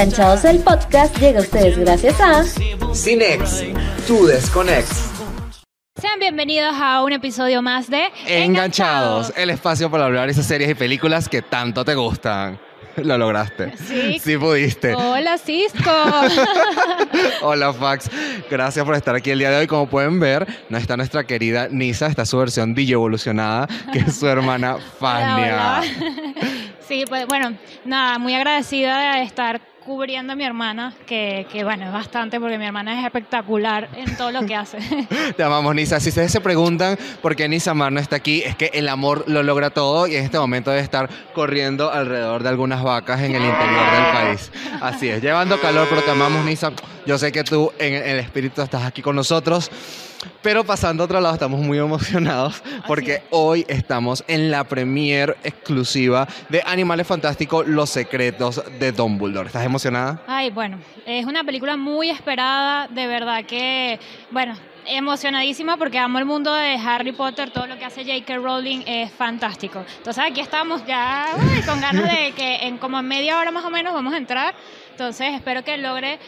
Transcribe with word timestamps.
Enganchados 0.00 0.46
el 0.46 0.60
podcast 0.60 1.14
llega 1.18 1.40
a 1.40 1.42
ustedes 1.42 1.76
gracias 1.76 2.18
a 2.22 2.42
Cinex, 2.94 3.64
tu 4.06 4.24
desconex. 4.24 5.10
Sean 6.00 6.18
bienvenidos 6.18 6.74
a 6.80 7.04
un 7.04 7.12
episodio 7.12 7.60
más 7.60 7.90
de 7.90 8.04
Enganchados, 8.26 9.30
el 9.36 9.50
espacio 9.50 9.90
para 9.90 10.06
hablar 10.06 10.24
de 10.24 10.32
esas 10.32 10.46
series 10.46 10.70
y 10.70 10.74
películas 10.74 11.28
que 11.28 11.42
tanto 11.42 11.84
te 11.84 11.94
gustan. 11.96 12.58
Lo 12.96 13.18
lograste. 13.18 13.76
Sí. 13.76 14.18
Sí 14.18 14.38
pudiste. 14.38 14.94
Hola 14.94 15.36
Cisco. 15.36 15.90
Hola 17.42 17.70
Fax, 17.78 18.10
gracias 18.50 18.82
por 18.86 18.94
estar 18.94 19.14
aquí 19.14 19.30
el 19.30 19.38
día 19.38 19.50
de 19.50 19.58
hoy. 19.58 19.66
Como 19.66 19.86
pueden 19.86 20.18
ver, 20.18 20.46
no 20.70 20.78
está 20.78 20.96
nuestra 20.96 21.24
querida 21.24 21.68
Nisa, 21.70 22.06
está 22.06 22.24
su 22.24 22.38
versión 22.38 22.74
DJ 22.74 22.94
evolucionada, 22.94 23.68
que 23.92 23.98
es 23.98 24.18
su 24.18 24.26
hermana 24.26 24.78
Fania. 24.98 25.36
Hola, 25.36 25.82
hola. 25.82 26.62
Sí, 26.88 27.04
pues 27.06 27.26
bueno, 27.26 27.56
nada, 27.84 28.18
muy 28.18 28.34
agradecida 28.34 29.14
de 29.14 29.22
estar 29.22 29.60
cubriendo 29.84 30.32
a 30.32 30.36
mi 30.36 30.44
hermana, 30.44 30.94
que, 31.06 31.46
que 31.50 31.64
bueno, 31.64 31.86
es 31.86 31.92
bastante 31.92 32.38
porque 32.38 32.58
mi 32.58 32.66
hermana 32.66 32.98
es 32.98 33.04
espectacular 33.04 33.88
en 33.96 34.16
todo 34.16 34.30
lo 34.30 34.44
que 34.46 34.54
hace. 34.54 34.78
Te 35.36 35.42
amamos, 35.42 35.74
Nisa. 35.74 36.00
Si 36.00 36.10
ustedes 36.10 36.30
se 36.30 36.40
preguntan 36.40 36.98
por 37.22 37.34
qué 37.36 37.48
Nisa 37.48 37.74
Mar 37.74 37.92
no 37.92 38.00
está 38.00 38.16
aquí, 38.16 38.42
es 38.42 38.56
que 38.56 38.70
el 38.74 38.88
amor 38.88 39.24
lo 39.26 39.42
logra 39.42 39.70
todo 39.70 40.06
y 40.06 40.16
en 40.16 40.24
este 40.24 40.38
momento 40.38 40.70
debe 40.70 40.82
estar 40.82 41.08
corriendo 41.32 41.90
alrededor 41.90 42.42
de 42.42 42.48
algunas 42.48 42.82
vacas 42.82 43.20
en 43.20 43.34
el 43.34 43.44
interior 43.44 43.90
del 43.92 44.12
país. 44.12 44.52
Así 44.80 45.08
es, 45.08 45.22
llevando 45.22 45.60
calor, 45.60 45.86
pero 45.88 46.02
te 46.02 46.10
amamos, 46.10 46.44
Nisa. 46.44 46.72
Yo 47.10 47.18
sé 47.18 47.32
que 47.32 47.42
tú 47.42 47.72
en 47.80 47.94
el 47.94 48.20
espíritu 48.20 48.62
estás 48.62 48.84
aquí 48.84 49.02
con 49.02 49.16
nosotros. 49.16 49.68
Pero 50.42 50.62
pasando 50.62 51.02
a 51.02 51.06
otro 51.06 51.20
lado, 51.20 51.34
estamos 51.34 51.58
muy 51.58 51.76
emocionados 51.78 52.62
porque 52.86 53.14
es. 53.14 53.22
hoy 53.30 53.66
estamos 53.66 54.22
en 54.28 54.48
la 54.48 54.62
premier 54.62 55.36
exclusiva 55.42 56.28
de 56.48 56.62
Animales 56.64 57.08
Fantásticos, 57.08 57.66
Los 57.66 57.90
Secretos 57.90 58.62
de 58.78 58.92
Dumbledore. 58.92 59.48
¿Estás 59.48 59.64
emocionada? 59.64 60.22
Ay, 60.28 60.50
bueno, 60.50 60.78
es 61.04 61.26
una 61.26 61.42
película 61.42 61.76
muy 61.76 62.10
esperada, 62.10 62.86
de 62.86 63.08
verdad 63.08 63.44
que, 63.44 63.98
bueno, 64.30 64.54
emocionadísima 64.86 65.76
porque 65.76 65.98
amo 65.98 66.18
el 66.18 66.24
mundo 66.24 66.54
de 66.54 66.76
Harry 66.76 67.12
Potter, 67.12 67.50
todo 67.50 67.66
lo 67.66 67.76
que 67.76 67.84
hace 67.84 68.04
J.K. 68.04 68.36
Rowling 68.36 68.82
es 68.86 69.12
fantástico. 69.12 69.84
Entonces 69.98 70.22
aquí 70.24 70.40
estamos 70.40 70.86
ya 70.86 71.26
uy, 71.36 71.62
con 71.62 71.80
ganas 71.80 72.04
de 72.04 72.32
que 72.36 72.66
en 72.66 72.78
como 72.78 72.98
en 72.98 73.08
media 73.08 73.38
hora 73.38 73.50
más 73.50 73.64
o 73.64 73.70
menos 73.70 73.94
vamos 73.94 74.14
a 74.14 74.16
entrar. 74.16 74.54
Entonces 74.90 75.34
espero 75.34 75.64
que 75.64 75.76
logre 75.78 76.18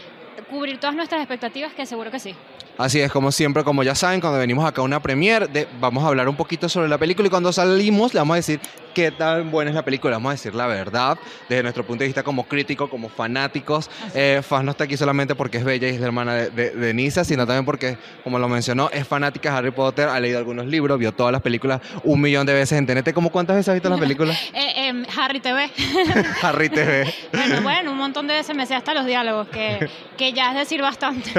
cubrir 0.50 0.78
todas 0.78 0.96
nuestras 0.96 1.20
expectativas, 1.20 1.72
que 1.72 1.86
seguro 1.86 2.10
que 2.10 2.18
sí. 2.18 2.34
Así 2.82 3.00
es, 3.00 3.12
como 3.12 3.30
siempre, 3.32 3.62
como 3.64 3.82
ya 3.82 3.94
saben, 3.94 4.20
cuando 4.20 4.38
venimos 4.38 4.64
acá 4.66 4.80
a 4.80 4.84
una 4.84 5.00
premiere, 5.00 5.46
de- 5.46 5.68
vamos 5.80 6.02
a 6.04 6.08
hablar 6.08 6.28
un 6.28 6.36
poquito 6.36 6.68
sobre 6.68 6.88
la 6.88 6.98
película 6.98 7.26
y 7.28 7.30
cuando 7.30 7.52
salimos 7.52 8.12
le 8.14 8.20
vamos 8.20 8.34
a 8.34 8.36
decir 8.36 8.60
qué 8.94 9.10
tan 9.10 9.50
buena 9.50 9.70
es 9.70 9.74
la 9.74 9.84
película, 9.84 10.16
vamos 10.16 10.30
a 10.30 10.32
decir 10.32 10.54
la 10.54 10.66
verdad, 10.66 11.16
desde 11.48 11.62
nuestro 11.62 11.82
punto 11.86 12.00
de 12.02 12.08
vista 12.08 12.22
como 12.22 12.44
crítico, 12.44 12.90
como 12.90 13.08
fanáticos. 13.08 13.88
Eh, 14.14 14.42
Faz 14.46 14.62
no 14.64 14.72
está 14.72 14.84
aquí 14.84 14.96
solamente 14.98 15.34
porque 15.34 15.58
es 15.58 15.64
bella 15.64 15.88
y 15.88 15.94
es 15.94 16.00
la 16.00 16.06
hermana 16.06 16.34
de, 16.34 16.50
de, 16.50 16.70
de 16.72 16.92
Nisa, 16.94 17.24
sino 17.24 17.46
también 17.46 17.64
porque, 17.64 17.96
como 18.22 18.38
lo 18.38 18.48
mencionó, 18.48 18.90
es 18.90 19.06
fanática 19.08 19.50
de 19.52 19.56
Harry 19.58 19.70
Potter, 19.70 20.08
ha 20.08 20.20
leído 20.20 20.38
algunos 20.38 20.66
libros, 20.66 20.98
vio 20.98 21.12
todas 21.12 21.32
las 21.32 21.40
películas 21.40 21.80
un 22.04 22.20
millón 22.20 22.44
de 22.46 22.52
veces 22.52 22.78
en 22.78 22.86
TNT. 22.86 23.12
¿Cómo 23.14 23.30
cuántas 23.30 23.56
veces 23.56 23.68
has 23.70 23.74
visto 23.76 23.88
las 23.88 24.00
películas? 24.06 24.38
Eh, 24.52 24.88
em, 24.88 25.04
Harry 25.16 25.40
TV. 25.40 25.70
Harry 26.42 26.68
TV. 26.68 27.14
bueno, 27.32 27.62
bueno, 27.62 27.92
un 27.92 27.98
montón 27.98 28.26
de 28.26 28.34
veces 28.34 28.54
me 28.54 28.66
sé 28.66 28.74
hasta 28.74 28.92
los 28.92 29.06
diálogos, 29.06 29.48
que, 29.48 29.88
que 30.18 30.32
ya 30.34 30.50
es 30.50 30.56
decir 30.58 30.82
bastante. 30.82 31.30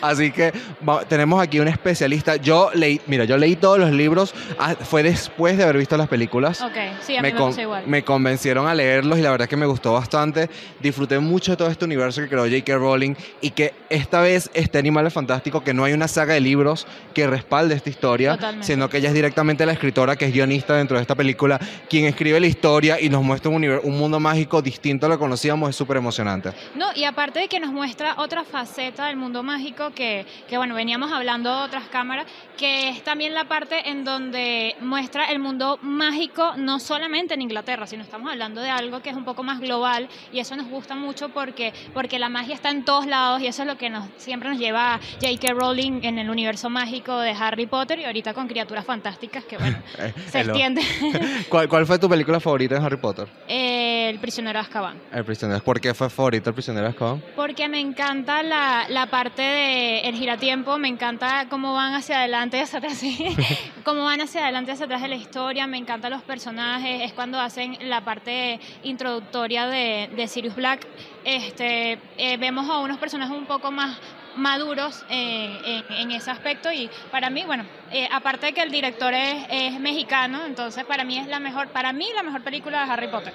Así 0.00 0.30
que 0.32 0.52
va- 0.88 1.04
tenemos 1.04 1.40
aquí 1.42 1.60
un 1.60 1.68
especialista. 1.68 2.36
Yo 2.36 2.70
leí, 2.74 3.00
mira, 3.06 3.24
yo 3.24 3.36
leí 3.36 3.56
todos 3.56 3.78
los 3.78 3.90
libros, 3.90 4.34
ah, 4.58 4.74
fue 4.74 5.02
después 5.02 5.56
de 5.56 5.64
haber 5.64 5.78
visto 5.78 5.96
las 5.96 6.08
películas. 6.08 6.60
ok, 6.60 6.72
sí, 7.02 7.16
a 7.16 7.22
mí 7.22 7.30
me, 7.32 7.34
con- 7.38 7.58
igual. 7.58 7.84
me 7.86 8.02
convencieron 8.04 8.66
a 8.68 8.74
leerlos 8.74 9.18
y 9.18 9.22
la 9.22 9.30
verdad 9.30 9.44
es 9.46 9.50
que 9.50 9.56
me 9.56 9.66
gustó 9.66 9.92
bastante. 9.92 10.48
Disfruté 10.80 11.18
mucho 11.18 11.52
de 11.52 11.56
todo 11.56 11.68
este 11.68 11.84
universo 11.84 12.20
que 12.20 12.28
creó 12.28 12.44
J.K. 12.44 12.76
Rowling 12.76 13.14
y 13.40 13.50
que 13.50 13.74
esta 13.88 14.20
vez 14.20 14.50
este 14.54 14.78
Animales 14.78 15.12
Fantástico, 15.12 15.62
que 15.62 15.74
no 15.74 15.84
hay 15.84 15.92
una 15.92 16.08
saga 16.08 16.34
de 16.34 16.40
libros 16.40 16.86
que 17.14 17.26
respalde 17.26 17.74
esta 17.74 17.90
historia, 17.90 18.34
Totalmente. 18.34 18.66
sino 18.66 18.88
que 18.88 18.98
ella 18.98 19.08
es 19.08 19.14
directamente 19.14 19.64
la 19.66 19.72
escritora 19.72 20.16
que 20.16 20.26
es 20.26 20.32
guionista 20.32 20.74
dentro 20.76 20.96
de 20.96 21.02
esta 21.02 21.14
película, 21.14 21.58
quien 21.88 22.04
escribe 22.04 22.38
la 22.40 22.46
historia 22.46 23.00
y 23.00 23.08
nos 23.08 23.22
muestra 23.22 23.50
un, 23.50 23.64
un 23.64 23.98
mundo 23.98 24.20
mágico 24.20 24.62
distinto 24.62 25.06
a 25.06 25.08
lo 25.08 25.16
que 25.16 25.20
conocíamos, 25.20 25.70
es 25.70 25.76
súper 25.76 25.96
emocionante. 25.96 26.52
No, 26.74 26.86
y 26.94 27.04
aparte 27.04 27.40
de 27.40 27.48
que 27.48 27.60
nos 27.60 27.72
muestra 27.72 28.14
otra 28.18 28.44
faceta 28.44 29.06
del 29.06 29.16
mundo 29.16 29.42
mágico 29.42 29.90
que, 29.94 30.26
que, 30.48 30.56
bueno, 30.56 30.74
veníamos 30.74 31.12
hablando 31.12 31.54
de 31.54 31.62
otras 31.62 31.88
cámaras, 31.88 32.26
que 32.56 32.88
es 32.88 33.04
también 33.04 33.34
la 33.34 33.44
parte 33.44 33.90
en 33.90 34.04
donde 34.04 34.74
muestra 34.80 35.26
el 35.26 35.38
mundo 35.38 35.78
mágico 35.82 36.54
no 36.56 36.80
solamente 36.80 37.34
en 37.34 37.42
Inglaterra, 37.42 37.86
sino 37.86 38.02
estamos 38.02 38.30
hablando 38.30 38.60
de 38.60 38.70
algo 38.70 39.00
que 39.00 39.10
es 39.10 39.16
un 39.16 39.24
poco 39.24 39.42
más 39.42 39.60
global 39.60 40.08
y 40.32 40.40
eso 40.40 40.56
nos 40.56 40.66
gusta 40.66 40.94
mucho 40.94 41.28
porque, 41.28 41.72
porque 41.94 42.18
la 42.18 42.28
magia 42.28 42.54
está 42.54 42.70
en 42.70 42.84
todos 42.84 43.06
lados 43.06 43.42
y 43.42 43.46
eso 43.46 43.62
es 43.62 43.68
lo 43.68 43.76
que 43.76 43.90
nos, 43.90 44.06
siempre 44.16 44.48
nos 44.48 44.58
lleva 44.58 44.94
a 44.94 45.00
J.K. 45.20 45.52
Rowling 45.52 46.00
en 46.02 46.18
el 46.18 46.30
universo 46.30 46.70
mágico 46.70 47.18
de 47.20 47.30
Harry 47.32 47.66
Potter 47.66 47.98
y 48.00 48.04
ahorita 48.04 48.34
con 48.34 48.48
criaturas 48.48 48.84
fantásticas 48.84 49.44
que, 49.44 49.58
bueno, 49.58 49.78
Eh, 49.98 50.12
se 50.28 50.40
extiende. 50.40 50.82
¿Cuál, 51.48 51.68
cuál 51.68 51.86
fue 51.86 51.98
tu 51.98 52.08
película 52.08 52.38
favorita 52.38 52.78
de 52.78 52.84
Harry 52.84 52.96
Potter? 52.98 53.26
Eh, 53.48 54.08
el 54.10 54.18
prisionero 54.20 54.58
de 54.58 54.64
Azkaban. 54.64 55.00
El 55.12 55.24
prisionero. 55.24 55.62
¿Por 55.62 55.80
qué 55.80 55.92
fue 55.92 56.08
favorita 56.08 56.50
el 56.50 56.54
prisionero 56.54 56.84
de 56.86 56.90
Azkaban? 56.90 57.22
Porque 57.34 57.68
me 57.68 57.80
encanta 57.80 58.42
la, 58.42 58.86
la 58.88 59.06
parte 59.06 59.42
de 59.42 60.00
el 60.00 60.14
giratiempo, 60.38 60.78
me 60.78 60.86
encanta 60.86 61.46
cómo 61.50 61.74
van 61.74 61.94
hacia 61.94 62.18
adelante 62.20 62.58
y 62.58 62.60
hacia 62.60 62.78
atrás, 62.78 63.02
cómo 63.84 64.04
van 64.04 64.20
hacia 64.20 64.42
adelante 64.42 64.70
y 64.70 64.74
hacia 64.74 64.86
atrás 64.86 65.02
de 65.02 65.08
la 65.08 65.16
historia, 65.16 65.66
me 65.66 65.78
encantan 65.78 66.12
los 66.12 66.22
personajes, 66.22 67.02
es 67.02 67.12
cuando 67.12 67.40
hacen 67.40 67.76
la 67.88 68.04
parte 68.04 68.60
introductoria 68.84 69.66
de, 69.66 70.08
de 70.14 70.28
Sirius 70.28 70.54
Black, 70.54 70.86
este, 71.24 71.98
eh, 72.16 72.36
vemos 72.36 72.70
a 72.70 72.78
unos 72.78 72.98
personajes 72.98 73.36
un 73.36 73.46
poco 73.46 73.72
más 73.72 73.98
maduros 74.36 75.04
eh, 75.10 75.82
en, 75.90 75.96
en 75.96 76.10
ese 76.12 76.30
aspecto 76.30 76.70
y 76.70 76.88
para 77.10 77.30
mí, 77.30 77.42
bueno, 77.44 77.64
eh, 77.90 78.08
aparte 78.12 78.46
de 78.46 78.52
que 78.52 78.62
el 78.62 78.70
director 78.70 79.12
es, 79.12 79.44
es 79.50 79.80
mexicano, 79.80 80.46
entonces 80.46 80.84
para 80.84 81.02
mí 81.02 81.18
es 81.18 81.26
la 81.26 81.40
mejor, 81.40 81.66
para 81.70 81.92
mí 81.92 82.06
la 82.14 82.22
mejor 82.22 82.42
película 82.42 82.84
de 82.84 82.92
Harry 82.92 83.08
Potter. 83.08 83.32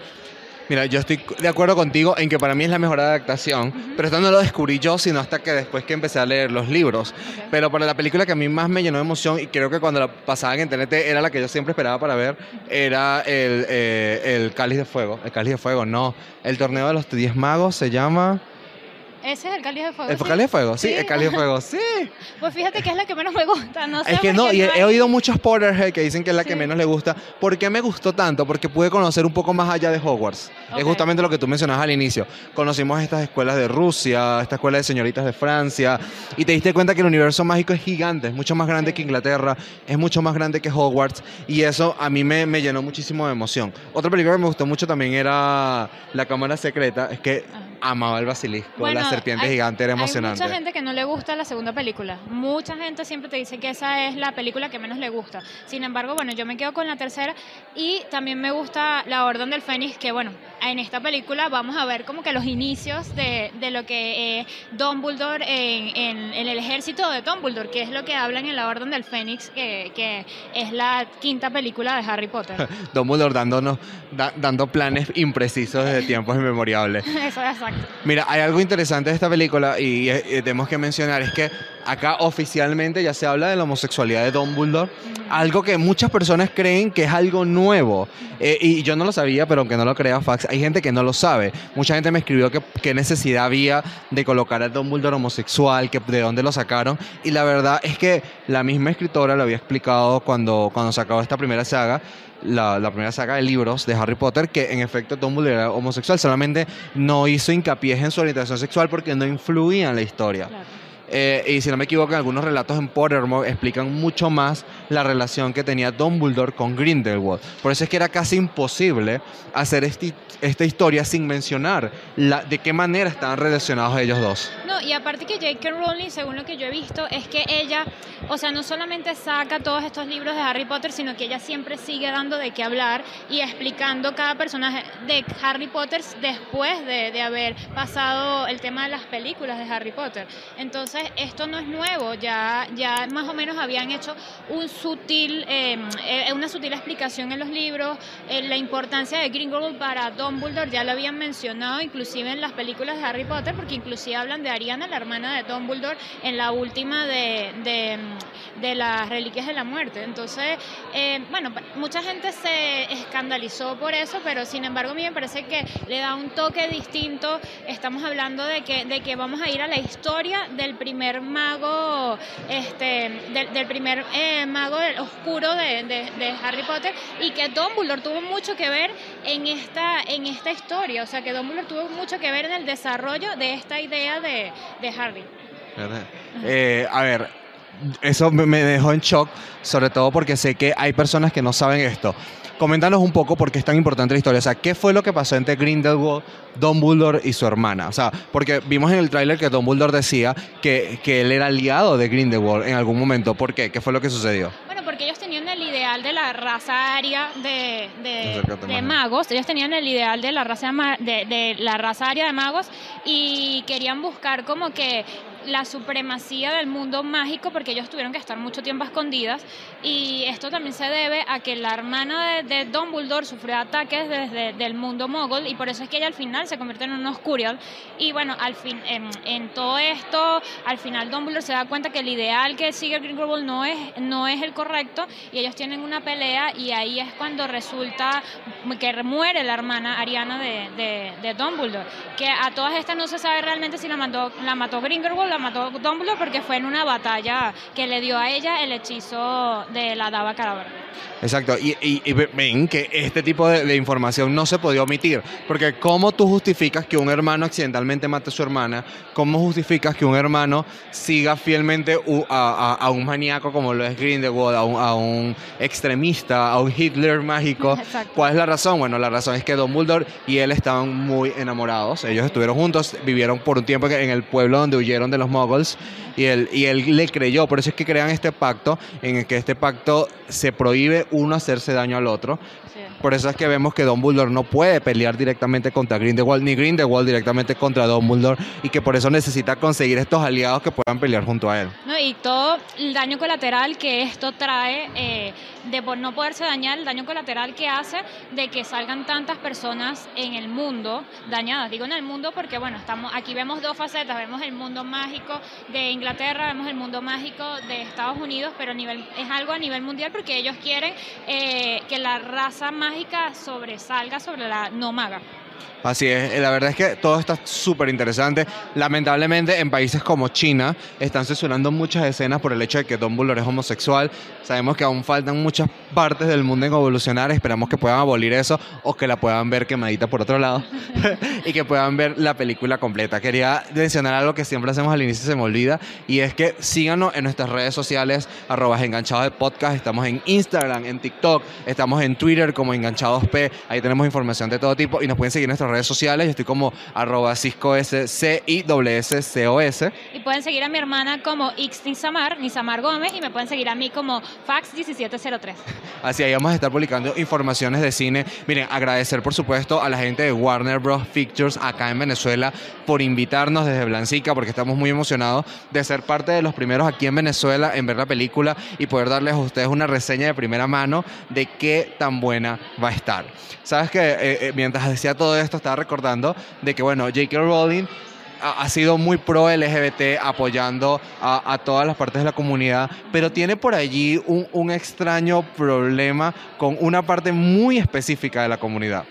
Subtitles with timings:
[0.69, 4.07] Mira, yo estoy de acuerdo contigo en que para mí es la mejor adaptación, pero
[4.07, 7.12] esto no lo descubrí yo, sino hasta que después que empecé a leer los libros.
[7.12, 7.44] Ok.
[7.51, 9.79] Pero para la película que a mí más me llenó de emoción y creo que
[9.79, 12.38] cuando la pasaban en TNT era la que yo siempre esperaba para ver,
[12.69, 15.19] era el, eh, el Cáliz de Fuego.
[15.24, 16.16] El Cáliz de Fuego, no.
[16.44, 18.41] El torneo de los Diez Magos se llama...
[19.23, 20.11] Ese es el cáliz de fuego.
[20.11, 20.23] ¿El ¿sí?
[20.23, 20.78] Cáliz de Fuego?
[20.78, 20.94] Sí, Sí.
[20.94, 21.78] el Cáliz de Fuego, sí.
[22.39, 24.13] Pues fíjate que es la que menos me gusta, no sé.
[24.13, 26.59] Es que no, y he, oído muchos Potterhead que dicen que es la que Sí.
[26.59, 27.16] menos le gusta.
[27.39, 28.45] ¿Por qué me gustó tanto?
[28.45, 30.51] Porque pude conocer un poco más allá de Hogwarts.
[30.75, 30.89] Es Ok.
[30.89, 32.28] justamente lo que tú mencionabas al inicio.
[32.53, 36.00] Conocimos estas escuelas de Rusia, esta escuela de señoritas de Francia,
[36.35, 39.01] y te diste cuenta que el universo mágico es gigante, es mucho más grande que
[39.01, 39.56] Inglaterra,
[39.88, 43.31] es mucho más grande que Hogwarts, y eso a mí me, me llenó muchísimo de
[43.31, 43.73] emoción.
[43.94, 47.63] Otra película que me gustó mucho también era La Cámara Secreta, es que Ajá.
[47.83, 50.41] Amaba el basilisco, Bueno, la serpiente hay- gigante era emocionante.
[50.41, 52.18] Hay mucha gente que no le gusta la segunda película.
[52.30, 55.41] Mucha gente siempre te dice que esa es la película que menos le gusta.
[55.65, 57.35] Sin embargo, bueno, yo me quedo con la tercera
[57.75, 60.31] y también me gusta La Orden del Fénix, que bueno,
[60.62, 64.47] en esta película vamos a ver como que los inicios de, de lo que es
[64.71, 68.68] Dumbledore en, en- en el ejército de Dumbledore, que es lo que hablan en La
[68.68, 72.68] Orden del Fénix, que, que es la quinta película de Harry Potter.
[72.94, 73.77] Dumbledore dándonos,
[74.12, 77.06] da- dando planes imprecisos desde tiempos inmemorables.
[77.07, 77.62] Eso es
[78.05, 81.49] Mira, hay algo interesante de esta película y, eh, eh, tenemos que mencionar, es que
[81.85, 84.91] acá oficialmente ya se habla de la homosexualidad de Dumbledore,
[85.29, 88.07] algo que muchas personas creen que es algo nuevo.
[88.39, 90.91] Eh, y yo no lo sabía, pero aunque no lo crea Fax, hay gente que
[90.91, 91.53] no lo sabe.
[91.75, 96.19] Mucha gente me escribió que qué necesidad había de colocar a Dumbledore homosexual, que de
[96.19, 96.97] dónde lo sacaron.
[97.23, 101.21] Y la verdad es que la misma escritora lo había explicado cuando, cuando se acabó
[101.21, 102.01] esta primera saga.
[102.45, 106.68] La, primera saga de libros de Harry Potter, que en efecto Dumbledore era homosexual, solamente
[106.95, 110.50] no hizo hincapié en su orientación sexual porque no influía en la historia.
[111.15, 115.04] Eh, y si no me equivoco, en algunos relatos en Pottermore explican mucho más la
[115.04, 117.39] relación que tenía Dumbledore con Grindelwald.
[117.62, 119.21] Por eso es que era casi imposible
[119.54, 124.51] hacer esti- esta historia sin mencionar la, de qué manera estaban relacionados ellos dos.
[124.68, 125.69] No, y aparte que J.K.
[125.69, 127.86] Rowling, según lo que yo he visto, es que ella,
[128.27, 131.77] o sea, no solamente saca todos estos libros de Harry Potter, sino que ella siempre
[131.77, 137.21] sigue dando de qué hablar y explicando cada personaje de Harry Potter después de, de
[137.21, 140.25] haber pasado el tema de las películas de Harry Potter.
[140.57, 144.15] Entonces, esto no es nuevo, ya, ya más o menos habían hecho
[144.50, 147.97] un sutil, eh, eh, una sutil explicación en los libros,
[148.29, 152.97] eh, la importancia de Grindelwald para Dumbledore, ya lo habían mencionado inclusive en las películas
[152.97, 157.06] de Harry Potter, porque inclusive hablan de Ariana, la hermana de Dumbledore, en la última
[157.06, 157.51] de,
[158.59, 160.03] de, las Reliquias de la Muerte.
[160.03, 160.57] Entonces,
[160.94, 165.45] eh, bueno, mucha gente se escandalizó por eso, pero sin embargo a mí me parece
[165.45, 167.39] que le da un toque distinto.
[167.67, 172.18] Estamos hablando de que, de que vamos a ir a la historia del primer mago,
[172.50, 178.01] este, del, del primer eh, mago oscuro de, de- de Harry Potter y que Dumbledore
[178.01, 178.92] tuvo mucho que ver
[179.25, 182.66] en esta, en esta historia, o sea que Dumbledore tuvo mucho que ver en el
[182.66, 184.51] desarrollo de esta idea de,
[184.81, 185.24] de Harry.
[186.44, 187.28] Eh, a ver,
[188.01, 189.29] eso me- dejó en shock,
[189.61, 192.15] sobre todo porque sé que hay personas que no saben esto.
[192.59, 194.39] Coméntanos un poco por qué es tan importante la historia.
[194.39, 196.23] O sea, ¿qué fue lo que pasó entre Grindelwald,
[196.59, 197.87] Dumbledore y su hermana?
[197.87, 201.97] O sea, porque vimos en el tráiler que Dumbledore decía que, que él era aliado
[201.97, 203.33] de Grindelwald en algún momento.
[203.33, 203.71] ¿Por qué?
[203.71, 204.51] ¿Qué fue lo que sucedió?
[204.67, 208.42] Bueno, porque ellos tenían el ideal de la raza aria de, de-
[208.81, 209.30] magos.
[209.31, 212.69] Ellos tenían el ideal de la raza de, de la raza aria de magos
[213.06, 215.06] y querían buscar como que
[215.45, 219.45] la supremacía del mundo mágico porque ellos tuvieron que estar mucho tiempo escondidas.
[219.84, 224.54] Y esto también se debe a que la hermana de, de Dumbledore sufrió ataques desde
[224.54, 227.06] del mundo mogul y por eso es que ella al final se convierte en un
[227.07, 227.60] Oscurial.
[228.00, 232.00] Y bueno, al fin en, en todo esto, al final Dumbledore se da cuenta que
[232.00, 236.01] el ideal que sigue Grindelwald no es no es el correcto y ellos tienen una
[236.01, 238.24] pelea y ahí es cuando resulta
[238.80, 241.85] que muere la hermana Ariana de, de, de Dumbledore,
[242.18, 245.38] que a todas estas no se sabe realmente si la mató, la mató Grindelwald, la
[245.38, 249.95] mató Dumbledore porque fue en una batalla que le dio a ella el hechizo de
[249.95, 250.68] la Dava Cadabra.
[251.21, 255.21] Exacto, y, y- y ven que este tipo de, de información no se podía omitir,
[255.47, 258.83] porque ¿cómo tú justificas que un hermano accidentalmente mate a su hermana?
[259.13, 261.97] ¿Cómo justificas que un hermano siga fielmente
[262.30, 265.35] a, a- a un maníaco como lo es Grindelwald, a un, a un
[265.73, 267.73] extremista, a un Hitler mágico?
[267.79, 268.11] Exacto.
[268.15, 268.77] ¿Cuál es la razón?
[268.77, 273.39] Bueno, la razón es que Dumbledore y él estaban muy enamorados, ellos estuvieron juntos, vivieron
[273.39, 275.77] por un tiempo en el pueblo donde huyeron de los muggles,
[276.15, 279.25] y él, y él le creyó, por eso es que crean este pacto, en el
[279.25, 282.39] que este pacto se prohíbe uno hacerse daño al otro.
[283.04, 287.06] Por eso es que vemos que Dumbledore no puede pelear directamente contra Grindelwald, ni Grindelwald
[287.06, 291.50] directamente contra Dumbledore, y que por eso necesita conseguir estos aliados que puedan pelear junto
[291.50, 291.69] a él.
[291.86, 292.00] ¿no?
[292.00, 295.33] Y todo el daño colateral que esto trae eh,
[295.69, 297.98] de por no poderse dañar, el daño colateral que hace
[298.31, 301.69] de que salgan tantas personas en el mundo dañadas.
[301.71, 305.42] Digo en el mundo porque, bueno, estamos aquí vemos dos facetas, vemos el mundo mágico
[305.74, 309.57] de Inglaterra, vemos el mundo mágico de Estados Unidos, pero a nivel, es algo a
[309.57, 310.94] nivel mundial porque ellos quieren
[311.28, 315.21] eh, que la raza mágica sobresalga sobre la no maga.
[315.83, 318.48] Así es, eh, la verdad es que todo está súper interesante.
[318.76, 323.42] Lamentablemente en países como China están censurando muchas escenas por el hecho de que Dumbledore
[323.42, 324.10] es homosexual.
[324.44, 328.60] Sabemos que aún faltan muchas partes del mundo en evolucionar, esperamos que puedan abolir eso
[328.83, 330.64] o que la puedan ver quemadita por otro lado
[331.45, 333.19] y que puedan ver la película completa.
[333.19, 336.56] Quería mencionar algo que siempre hacemos al inicio y se me olvida y es que
[336.60, 342.02] síganos en nuestras redes sociales arroba enganchados de podcast, estamos en Instagram, en TikTok, estamos
[342.02, 345.43] en Twitter como enganchados P, ahí tenemos información de todo tipo y nos pueden seguir
[345.44, 349.62] en nuestras redes sociales, yo estoy como arroba cisco s c i s c o
[349.62, 353.69] s Y pueden seguir a mi hermana como Ixnisamar, Nisamar Gómez, y me pueden seguir
[353.69, 355.54] a mí como Fax1703.
[356.04, 358.26] Así ahí vamos a estar publicando informaciones de cine.
[358.47, 361.06] Miren, agradecer por supuesto a la gente de Warner Bros.
[361.07, 362.54] Pictures acá en Venezuela
[362.85, 367.07] por invitarnos desde Blancica, porque estamos muy emocionados de ser parte de los primeros aquí
[367.07, 370.68] en Venezuela en ver la película y poder darles a ustedes una reseña de primera
[370.68, 373.26] mano de qué tan buena va a estar.
[373.64, 377.37] Sabes que mientras decía todo esto, estaba recordando de que, bueno, J.K.
[377.37, 377.85] Rowling
[378.44, 383.31] ha sido muy pro LGBT, apoyando a, a todas las partes de la comunidad, pero
[383.31, 389.06] tiene por allí un, un extraño problema con una parte muy específica de la comunidad.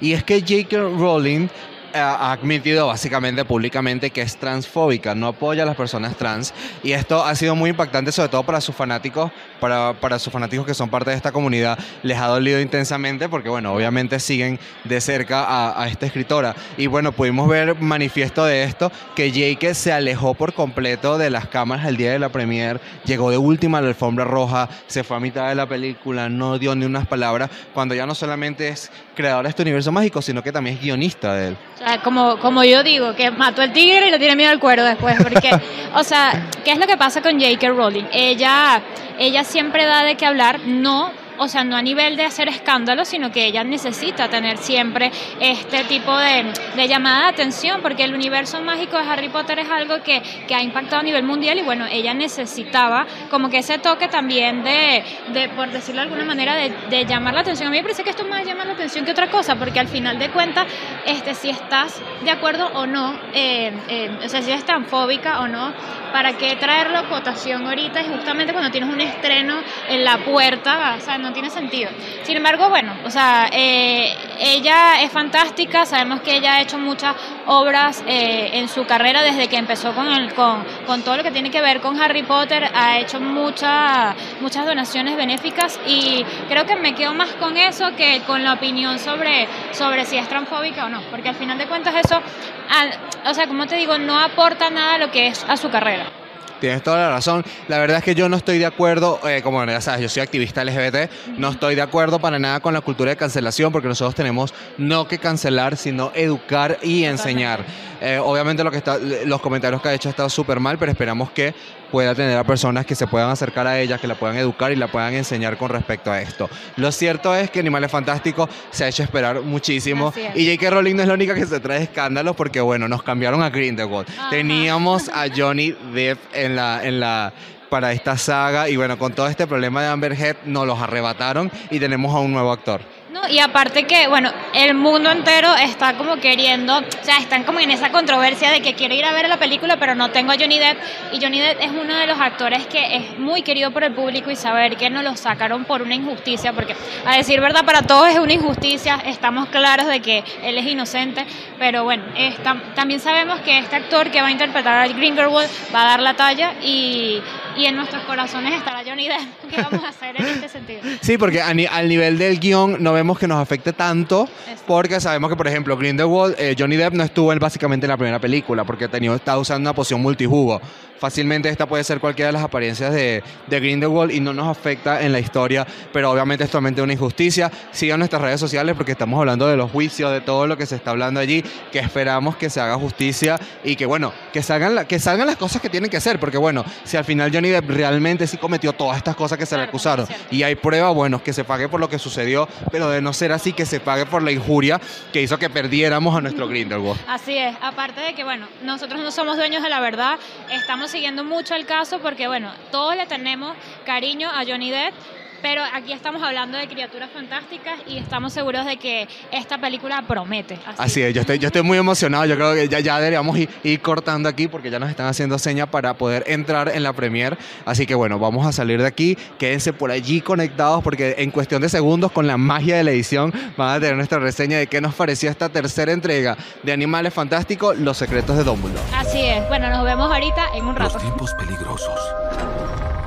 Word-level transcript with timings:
Y 0.00 0.12
es 0.12 0.22
que 0.22 0.40
J.K. 0.40 0.76
Rowling 0.76 1.48
ha 1.94 2.32
admitido 2.32 2.86
básicamente 2.86 3.44
públicamente 3.44 4.10
que 4.10 4.22
es 4.22 4.36
transfóbica, 4.36 5.14
no 5.14 5.28
apoya 5.28 5.62
a 5.62 5.66
las 5.66 5.76
personas 5.76 6.16
trans. 6.16 6.52
Y 6.82 6.92
esto 6.92 7.24
ha 7.24 7.34
sido 7.34 7.54
muy 7.54 7.70
impactante, 7.70 8.12
sobre 8.12 8.28
todo 8.28 8.42
para 8.42 8.60
sus 8.60 8.74
fanáticos, 8.74 9.30
para, 9.60 9.94
para 9.94 10.18
sus 10.18 10.32
fanáticos 10.32 10.66
que 10.66 10.74
son 10.74 10.88
parte 10.88 11.10
de 11.10 11.16
esta 11.16 11.32
comunidad. 11.32 11.78
Les 12.02 12.18
ha 12.18 12.26
dolido 12.26 12.60
intensamente 12.60 13.28
porque, 13.28 13.48
bueno, 13.48 13.74
obviamente 13.74 14.20
siguen 14.20 14.58
de 14.84 15.00
cerca 15.00 15.44
a, 15.44 15.82
a 15.82 15.88
esta 15.88 16.06
escritora. 16.06 16.54
Y 16.76 16.86
bueno, 16.86 17.12
pudimos 17.12 17.48
ver 17.48 17.74
manifiesto 17.80 18.44
de 18.44 18.64
esto, 18.64 18.90
que 19.14 19.32
Jake 19.32 19.74
se 19.74 19.92
alejó 19.92 20.34
por 20.34 20.54
completo 20.54 21.18
de 21.18 21.30
las 21.30 21.46
cámaras 21.46 21.86
el 21.86 21.96
día 21.96 22.12
de 22.12 22.18
la 22.18 22.28
premiere, 22.28 22.80
llegó 23.04 23.30
de 23.30 23.38
última 23.38 23.78
a 23.78 23.80
la 23.80 23.88
alfombra 23.88 24.24
roja, 24.24 24.68
se 24.86 25.04
fue 25.04 25.16
a 25.16 25.20
mitad 25.20 25.48
de 25.48 25.54
la 25.54 25.66
película, 25.66 26.28
no 26.28 26.58
dio 26.58 26.74
ni 26.74 26.84
unas 26.84 27.06
palabras, 27.06 27.50
cuando 27.74 27.94
ya 27.94 28.06
no 28.06 28.14
solamente 28.14 28.68
es 28.68 28.90
creador 29.14 29.44
de 29.44 29.50
este 29.50 29.62
universo 29.62 29.92
mágico, 29.92 30.22
sino 30.22 30.42
que 30.42 30.52
también 30.52 30.76
es 30.76 30.82
guionista 30.82 31.34
de 31.34 31.48
él. 31.48 31.56
Sea, 31.86 32.02
como, 32.02 32.38
como 32.38 32.64
yo 32.64 32.82
digo, 32.82 33.14
que 33.14 33.30
mató 33.30 33.62
al 33.62 33.72
tigre 33.72 34.08
y 34.08 34.10
le 34.10 34.18
tiene 34.18 34.36
miedo 34.36 34.50
al 34.50 34.58
cuero 34.58 34.84
después, 34.84 35.16
porque, 35.22 35.50
o 35.94 36.02
sea, 36.02 36.48
¿qué 36.64 36.72
es 36.72 36.78
lo 36.78 36.86
que 36.86 36.96
pasa 36.96 37.22
con 37.22 37.40
J.K. 37.40 37.68
Rowling? 37.68 38.04
Ella, 38.12 38.82
ella 39.18 39.44
siempre 39.44 39.84
da 39.86 40.02
de 40.02 40.16
qué 40.16 40.26
hablar, 40.26 40.60
no 40.66 41.12
o 41.38 41.48
sea, 41.48 41.64
no 41.64 41.76
a 41.76 41.82
nivel 41.82 42.16
de 42.16 42.24
hacer 42.24 42.48
escándalo, 42.48 43.04
sino 43.04 43.30
que 43.30 43.46
ella 43.46 43.64
necesita 43.64 44.28
tener 44.28 44.58
siempre 44.58 45.10
este 45.40 45.84
tipo 45.84 46.16
de, 46.16 46.52
llamada 46.88 47.24
de 47.24 47.28
atención, 47.28 47.80
porque 47.82 48.04
el 48.04 48.14
universo 48.14 48.60
mágico 48.60 48.96
de 48.98 49.08
Harry 49.08 49.28
Potter 49.28 49.58
es 49.58 49.70
algo 49.70 50.02
que, 50.02 50.22
que, 50.46 50.54
ha 50.54 50.62
impactado 50.62 51.00
a 51.00 51.02
nivel 51.02 51.24
mundial 51.24 51.58
y 51.58 51.62
bueno, 51.62 51.86
ella 51.90 52.14
necesitaba 52.14 53.06
como 53.30 53.50
que 53.50 53.58
ese 53.58 53.78
toque 53.78 54.08
también 54.08 54.62
de, 54.62 55.04
de 55.32 55.48
por 55.50 55.70
decirlo 55.70 56.00
de 56.00 56.08
alguna 56.08 56.24
manera, 56.24 56.54
de, 56.54 56.72
de, 56.90 57.04
llamar 57.04 57.34
la 57.34 57.40
atención. 57.40 57.68
A 57.68 57.70
mí 57.70 57.76
me 57.76 57.82
parece 57.82 58.02
que 58.02 58.10
esto 58.10 58.24
más 58.24 58.44
llama 58.44 58.64
la 58.64 58.72
atención 58.72 59.04
que 59.04 59.10
otra 59.10 59.30
cosa, 59.30 59.56
porque 59.56 59.80
al 59.80 59.88
final 59.88 60.18
de 60.18 60.30
cuentas, 60.30 60.66
este, 61.04 61.34
si 61.34 61.50
estás 61.50 62.00
de 62.24 62.30
acuerdo 62.30 62.68
o 62.74 62.86
no, 62.86 63.14
eh, 63.32 63.72
eh, 63.88 64.10
o 64.24 64.28
sea, 64.28 64.42
si 64.42 64.50
eres 64.50 64.64
transfóbica 64.64 65.40
o 65.40 65.48
no, 65.48 65.72
¿para 66.12 66.34
qué 66.34 66.56
traerlo 66.56 66.98
a 66.98 67.08
cotación 67.08 67.66
ahorita? 67.66 68.00
Y 68.00 68.06
justamente 68.06 68.52
cuando 68.52 68.70
tienes 68.70 68.92
un 68.92 69.00
estreno 69.00 69.56
en 69.88 70.04
la 70.04 70.18
puerta, 70.18 70.96
o 70.96 71.00
sea, 71.00 71.18
no 71.18 71.25
tiene 71.32 71.50
sentido. 71.50 71.90
Sin 72.22 72.36
embargo, 72.36 72.68
bueno, 72.68 72.94
o 73.04 73.10
sea, 73.10 73.48
eh, 73.52 74.14
ella 74.38 75.02
es 75.02 75.10
fantástica, 75.10 75.86
sabemos 75.86 76.20
que 76.20 76.36
ella 76.36 76.56
ha 76.56 76.60
hecho 76.62 76.78
muchas 76.78 77.14
obras 77.46 78.02
eh, 78.06 78.50
en 78.54 78.68
su 78.68 78.84
carrera 78.86 79.22
desde 79.22 79.48
que 79.48 79.56
empezó 79.56 79.94
con, 79.94 80.08
el, 80.08 80.34
con, 80.34 80.64
con, 80.86 81.02
todo 81.02 81.16
lo 81.16 81.22
que 81.22 81.30
tiene 81.30 81.50
que 81.50 81.60
ver 81.60 81.80
con 81.80 82.00
Harry 82.00 82.22
Potter, 82.22 82.70
ha 82.74 82.98
hecho 82.98 83.20
mucha, 83.20 84.14
muchas 84.40 84.66
donaciones 84.66 85.16
benéficas 85.16 85.78
y 85.86 86.24
creo 86.48 86.66
que 86.66 86.76
me 86.76 86.94
quedo 86.94 87.14
más 87.14 87.30
con 87.34 87.56
eso 87.56 87.94
que 87.96 88.22
con 88.26 88.42
la 88.44 88.54
opinión 88.54 88.98
sobre, 88.98 89.48
sobre 89.72 90.04
si 90.04 90.16
es 90.16 90.28
transfóbica 90.28 90.86
o 90.86 90.88
no, 90.88 91.00
porque 91.10 91.28
al 91.28 91.36
final 91.36 91.58
de 91.58 91.66
cuentas 91.66 91.94
eso, 92.04 92.20
al, 92.68 92.90
o 93.28 93.34
sea, 93.34 93.46
como 93.46 93.66
te 93.66 93.76
digo, 93.76 93.98
no 93.98 94.18
aporta 94.18 94.70
nada 94.70 94.94
a 94.94 94.98
lo 94.98 95.10
que 95.10 95.28
es 95.28 95.44
a 95.48 95.56
su 95.56 95.70
carrera. 95.70 96.25
Tienes 96.60 96.82
toda 96.82 96.98
la 96.98 97.10
razón. 97.10 97.44
La 97.68 97.78
verdad 97.78 97.98
es 97.98 98.04
que 98.04 98.14
yo 98.14 98.28
no 98.28 98.36
estoy 98.36 98.58
de 98.58 98.66
acuerdo, 98.66 99.20
eh, 99.28 99.42
como 99.42 99.64
ya 99.64 99.80
sabes, 99.80 100.00
yo 100.00 100.08
soy 100.08 100.22
activista 100.22 100.64
LGBT, 100.64 101.10
no 101.36 101.50
estoy 101.50 101.74
de 101.74 101.82
acuerdo 101.82 102.18
para 102.18 102.38
nada 102.38 102.60
con 102.60 102.72
la 102.72 102.80
cultura 102.80 103.10
de 103.10 103.16
cancelación 103.16 103.72
porque 103.72 103.88
nosotros 103.88 104.14
tenemos 104.14 104.54
no 104.78 105.06
que 105.06 105.18
cancelar, 105.18 105.76
sino 105.76 106.12
educar 106.14 106.78
y 106.82 107.04
enseñar. 107.04 107.64
Eh, 108.00 108.18
obviamente 108.22 108.62
lo 108.62 108.70
que 108.70 108.76
está, 108.78 108.98
los 108.98 109.40
comentarios 109.40 109.80
que 109.80 109.88
ha 109.88 109.94
hecho 109.94 110.08
ha 110.08 110.10
estado 110.10 110.28
súper 110.28 110.60
mal, 110.60 110.78
pero 110.78 110.92
esperamos 110.92 111.30
que 111.30 111.54
pueda 111.90 112.14
tener 112.14 112.36
a 112.36 112.44
personas 112.44 112.86
que 112.86 112.94
se 112.94 113.06
puedan 113.06 113.30
acercar 113.30 113.66
a 113.66 113.80
ella, 113.80 113.98
que 113.98 114.06
la 114.06 114.14
puedan 114.14 114.36
educar 114.36 114.72
y 114.72 114.76
la 114.76 114.88
puedan 114.88 115.14
enseñar 115.14 115.56
con 115.56 115.70
respecto 115.70 116.10
a 116.10 116.20
esto. 116.20 116.48
Lo 116.76 116.92
cierto 116.92 117.34
es 117.34 117.50
que 117.50 117.60
Animales 117.60 117.90
Fantásticos 117.90 118.48
se 118.70 118.84
ha 118.84 118.88
hecho 118.88 119.02
esperar 119.02 119.40
muchísimo 119.42 120.12
y 120.34 120.46
J.K. 120.46 120.70
Rowling 120.70 120.96
no 120.96 121.02
es 121.02 121.08
la 121.08 121.14
única 121.14 121.34
que 121.34 121.46
se 121.46 121.60
trae 121.60 121.82
escándalos 121.82 122.36
porque, 122.36 122.60
bueno, 122.60 122.88
nos 122.88 123.02
cambiaron 123.02 123.42
a 123.42 123.50
Grindelwald. 123.50 124.08
Ajá. 124.08 124.30
Teníamos 124.30 125.08
a 125.08 125.26
Johnny 125.34 125.74
Depp 125.92 126.18
en 126.32 126.56
la, 126.56 126.84
en 126.84 127.00
la 127.00 127.32
para 127.68 127.92
esta 127.92 128.16
saga 128.16 128.68
y 128.68 128.76
bueno, 128.76 128.98
con 128.98 129.12
todo 129.12 129.28
este 129.28 129.46
problema 129.46 129.82
de 129.82 129.88
Amber 129.88 130.12
Heard 130.12 130.38
nos 130.46 130.66
los 130.66 130.80
arrebataron 130.80 131.50
y 131.70 131.78
tenemos 131.78 132.14
a 132.14 132.20
un 132.20 132.32
nuevo 132.32 132.52
actor. 132.52 132.80
No, 133.16 133.26
y 133.30 133.38
aparte 133.38 133.84
que, 133.84 134.08
bueno, 134.08 134.30
el 134.52 134.74
mundo 134.74 135.10
entero 135.10 135.54
está 135.56 135.94
como 135.94 136.16
queriendo, 136.16 136.76
o 136.76 136.82
sea, 137.04 137.16
están 137.16 137.44
como 137.44 137.60
en 137.60 137.70
esa 137.70 137.90
controversia 137.90 138.50
de 138.50 138.60
que 138.60 138.74
quiere 138.74 138.94
ir 138.94 139.06
a 139.06 139.12
ver 139.14 139.26
la 139.26 139.38
película, 139.38 139.78
pero 139.78 139.94
no 139.94 140.10
tengo 140.10 140.32
a 140.32 140.34
Johnny 140.38 140.58
Depp. 140.58 140.76
Y 141.12 141.22
Johnny 141.22 141.40
Depp 141.40 141.62
es 141.62 141.70
uno 141.70 141.94
de 141.94 142.06
los 142.06 142.20
actores 142.20 142.66
que 142.66 142.94
es 142.94 143.18
muy 143.18 143.40
querido 143.40 143.70
por 143.70 143.84
el 143.84 143.94
público 143.94 144.30
y 144.30 144.36
saber 144.36 144.76
que 144.76 144.90
no 144.90 145.02
lo 145.02 145.16
sacaron 145.16 145.64
por 145.64 145.80
una 145.80 145.94
injusticia, 145.94 146.52
porque 146.52 146.76
a 147.06 147.16
decir 147.16 147.40
verdad, 147.40 147.64
para 147.64 147.80
todos 147.80 148.06
es 148.08 148.18
una 148.18 148.34
injusticia, 148.34 149.00
estamos 149.06 149.48
claros 149.48 149.86
de 149.86 150.00
que 150.00 150.22
él 150.42 150.58
es 150.58 150.66
inocente, 150.66 151.24
pero 151.58 151.84
bueno, 151.84 152.04
está, 152.18 152.60
también 152.74 153.00
sabemos 153.00 153.40
que 153.40 153.60
este 153.60 153.76
actor 153.76 154.10
que 154.10 154.20
va 154.20 154.26
a 154.26 154.30
interpretar 154.30 154.74
a 154.74 154.88
Grindelwald 154.88 155.48
va 155.74 155.84
a 155.84 155.86
dar 155.86 156.02
la 156.02 156.12
talla 156.16 156.52
y, 156.62 157.22
y 157.56 157.64
en 157.64 157.76
nuestros 157.76 158.02
corazones 158.04 158.54
estará 158.54 158.82
Johnny 158.84 159.08
Depp. 159.08 159.20
¿Qué 159.50 159.62
vamos 159.62 159.84
a 159.84 159.88
hacer 159.88 160.14
en 160.20 160.26
este 160.26 160.48
sentido? 160.48 160.80
Sí, 161.00 161.16
porque 161.18 161.42
ni, 161.54 161.66
al 161.66 161.88
nivel 161.88 162.18
del 162.18 162.38
guion 162.38 162.76
no 162.80 162.92
vemos 162.92 163.18
que 163.18 163.26
nos 163.26 163.38
afecte 163.38 163.72
tanto, 163.72 164.28
porque 164.66 165.00
sabemos 165.00 165.30
que, 165.30 165.36
por 165.36 165.48
ejemplo, 165.48 165.76
Grindelwald, 165.76 166.36
eh, 166.38 166.54
Johnny 166.58 166.76
Depp 166.76 166.94
no 166.94 167.04
estuvo 167.04 167.32
en, 167.32 167.38
básicamente 167.38 167.86
en 167.86 167.90
la 167.90 167.96
primera 167.96 168.18
película, 168.18 168.64
porque 168.64 168.88
tenía, 168.88 169.14
estaba 169.14 169.38
usando 169.38 169.68
una 169.68 169.74
poción 169.74 170.00
multijugo. 170.02 170.60
Fácilmente 170.98 171.50
esta 171.50 171.66
puede 171.66 171.84
ser 171.84 172.00
cualquiera 172.00 172.28
de 172.28 172.32
las 172.32 172.42
apariencias 172.42 172.92
de, 172.92 173.22
de 173.46 173.60
Grindelwald 173.60 174.12
y 174.12 174.20
no 174.20 174.32
nos 174.32 174.48
afecta 174.48 175.02
en 175.02 175.12
la 175.12 175.20
historia, 175.20 175.66
pero 175.92 176.10
obviamente 176.10 176.44
es 176.44 176.50
totalmente 176.50 176.80
una 176.80 176.94
injusticia. 176.94 177.50
Sigan 177.70 177.98
nuestras 177.98 178.22
redes 178.22 178.40
sociales 178.40 178.74
porque 178.74 178.92
estamos 178.92 179.18
hablando 179.18 179.46
de 179.46 179.56
los 179.56 179.70
juicios, 179.70 180.10
de 180.10 180.22
todo 180.22 180.46
lo 180.46 180.56
que 180.56 180.64
se 180.64 180.76
está 180.76 180.92
hablando 180.92 181.20
allí, 181.20 181.44
que 181.70 181.80
esperamos 181.80 182.36
que 182.36 182.48
se 182.48 182.60
haga 182.60 182.76
justicia 182.76 183.38
y 183.62 183.76
que, 183.76 183.84
bueno, 183.84 184.12
que 184.32 184.42
salgan, 184.42 184.74
la, 184.74 184.86
que 184.86 184.98
salgan 184.98 185.26
las 185.26 185.36
cosas 185.36 185.60
que 185.60 185.68
tienen 185.68 185.90
que 185.90 185.98
hacer, 185.98 186.18
porque, 186.18 186.38
bueno, 186.38 186.64
si 186.84 186.96
al 186.96 187.04
final 187.04 187.30
Johnny 187.32 187.45
Depp 187.50 187.68
realmente 187.70 188.26
sí 188.26 188.36
cometió 188.36 188.72
todas 188.72 188.96
estas 188.96 189.16
cosas 189.16 189.38
que 189.38 189.46
se 189.46 189.50
Claro, 189.56 189.62
le 189.64 189.68
acusaron. 189.68 190.06
y 190.30 190.42
hay 190.42 190.54
pruebas, 190.54 190.94
bueno, 190.94 191.22
que 191.22 191.32
se 191.32 191.44
pague 191.44 191.68
por 191.68 191.80
lo 191.80 191.88
que 191.88 191.98
sucedió, 191.98 192.48
pero 192.70 192.90
de 192.90 193.00
no 193.00 193.12
ser 193.12 193.32
así, 193.32 193.52
que 193.52 193.66
se 193.66 193.80
pague 193.80 194.06
por 194.06 194.22
la 194.22 194.32
injuria 194.32 194.80
que 195.12 195.22
hizo 195.22 195.38
que 195.38 195.48
perdiéramos 195.50 196.16
a 196.16 196.20
nuestro 196.20 196.48
Grindelwald. 196.48 197.00
Así 197.08 197.36
es, 197.36 197.56
aparte 197.62 198.00
de 198.00 198.14
que, 198.14 198.24
bueno, 198.24 198.46
nosotros 198.62 199.00
no 199.00 199.10
somos 199.10 199.36
dueños 199.36 199.62
de 199.62 199.68
la 199.68 199.80
verdad, 199.80 200.18
estamos 200.52 200.90
siguiendo 200.90 201.24
mucho 201.24 201.54
el 201.54 201.66
caso 201.66 201.98
porque, 202.00 202.26
bueno, 202.28 202.52
todos 202.70 202.96
le 202.96 203.06
tenemos 203.06 203.56
cariño 203.84 204.28
a 204.30 204.44
Johnny 204.46 204.70
Depp, 204.70 204.94
pero 205.42 205.62
aquí 205.74 205.92
estamos 205.92 206.22
hablando 206.22 206.58
de 206.58 206.66
criaturas 206.68 207.10
fantásticas 207.12 207.74
y 207.86 207.98
estamos 207.98 208.32
seguros 208.32 208.64
de 208.66 208.76
que 208.76 209.08
esta 209.32 209.58
película 209.58 210.02
promete. 210.06 210.58
Así 210.78 211.02
es, 211.02 211.14
yo 211.14 211.20
estoy, 211.20 211.38
yo 211.38 211.48
estoy 211.48 211.62
muy 211.62 211.78
emocionado. 211.78 212.24
Yo 212.26 212.34
creo 212.36 212.54
que 212.54 212.68
ya, 212.68 212.80
ya 212.80 212.96
deberíamos 212.98 213.36
ir, 213.38 213.48
ir 213.62 213.80
cortando 213.80 214.28
aquí 214.28 214.48
porque 214.48 214.70
ya 214.70 214.78
nos 214.78 214.90
están 214.90 215.06
haciendo 215.06 215.38
señas 215.38 215.68
para 215.68 215.94
poder 215.94 216.24
entrar 216.26 216.68
en 216.74 216.82
la 216.82 216.92
premier. 216.92 217.36
Así 217.64 217.86
que 217.86 217.94
bueno, 217.94 218.18
vamos 218.18 218.46
a 218.46 218.52
salir 218.52 218.80
de 218.80 218.86
aquí. 218.86 219.16
Quédense 219.38 219.72
por 219.72 219.90
allí 219.90 220.20
conectados 220.20 220.82
porque 220.82 221.16
en 221.18 221.30
cuestión 221.30 221.62
de 221.62 221.68
segundos, 221.68 222.12
con 222.12 222.26
la 222.26 222.36
magia 222.36 222.76
de 222.76 222.84
la 222.84 222.90
edición, 222.90 223.32
van 223.56 223.76
a 223.76 223.80
tener 223.80 223.96
nuestra 223.96 224.18
reseña 224.18 224.58
de 224.58 224.66
qué 224.66 224.80
nos 224.80 224.94
pareció 224.94 225.30
esta 225.30 225.48
tercera 225.48 225.92
entrega 225.92 226.36
de 226.62 226.72
Animales 226.72 227.12
Fantásticos, 227.14 227.78
Los 227.78 227.96
Secretos 227.96 228.36
de 228.36 228.44
Dumbledore. 228.44 228.80
Así 228.94 229.20
es, 229.24 229.46
bueno, 229.48 229.68
nos 229.70 229.84
vemos 229.84 230.10
ahorita 230.10 230.48
en 230.54 230.64
un 230.66 230.74
Los 230.74 230.92
rato. 230.92 230.98
tiempos 230.98 231.32
peligrosos 231.34 231.98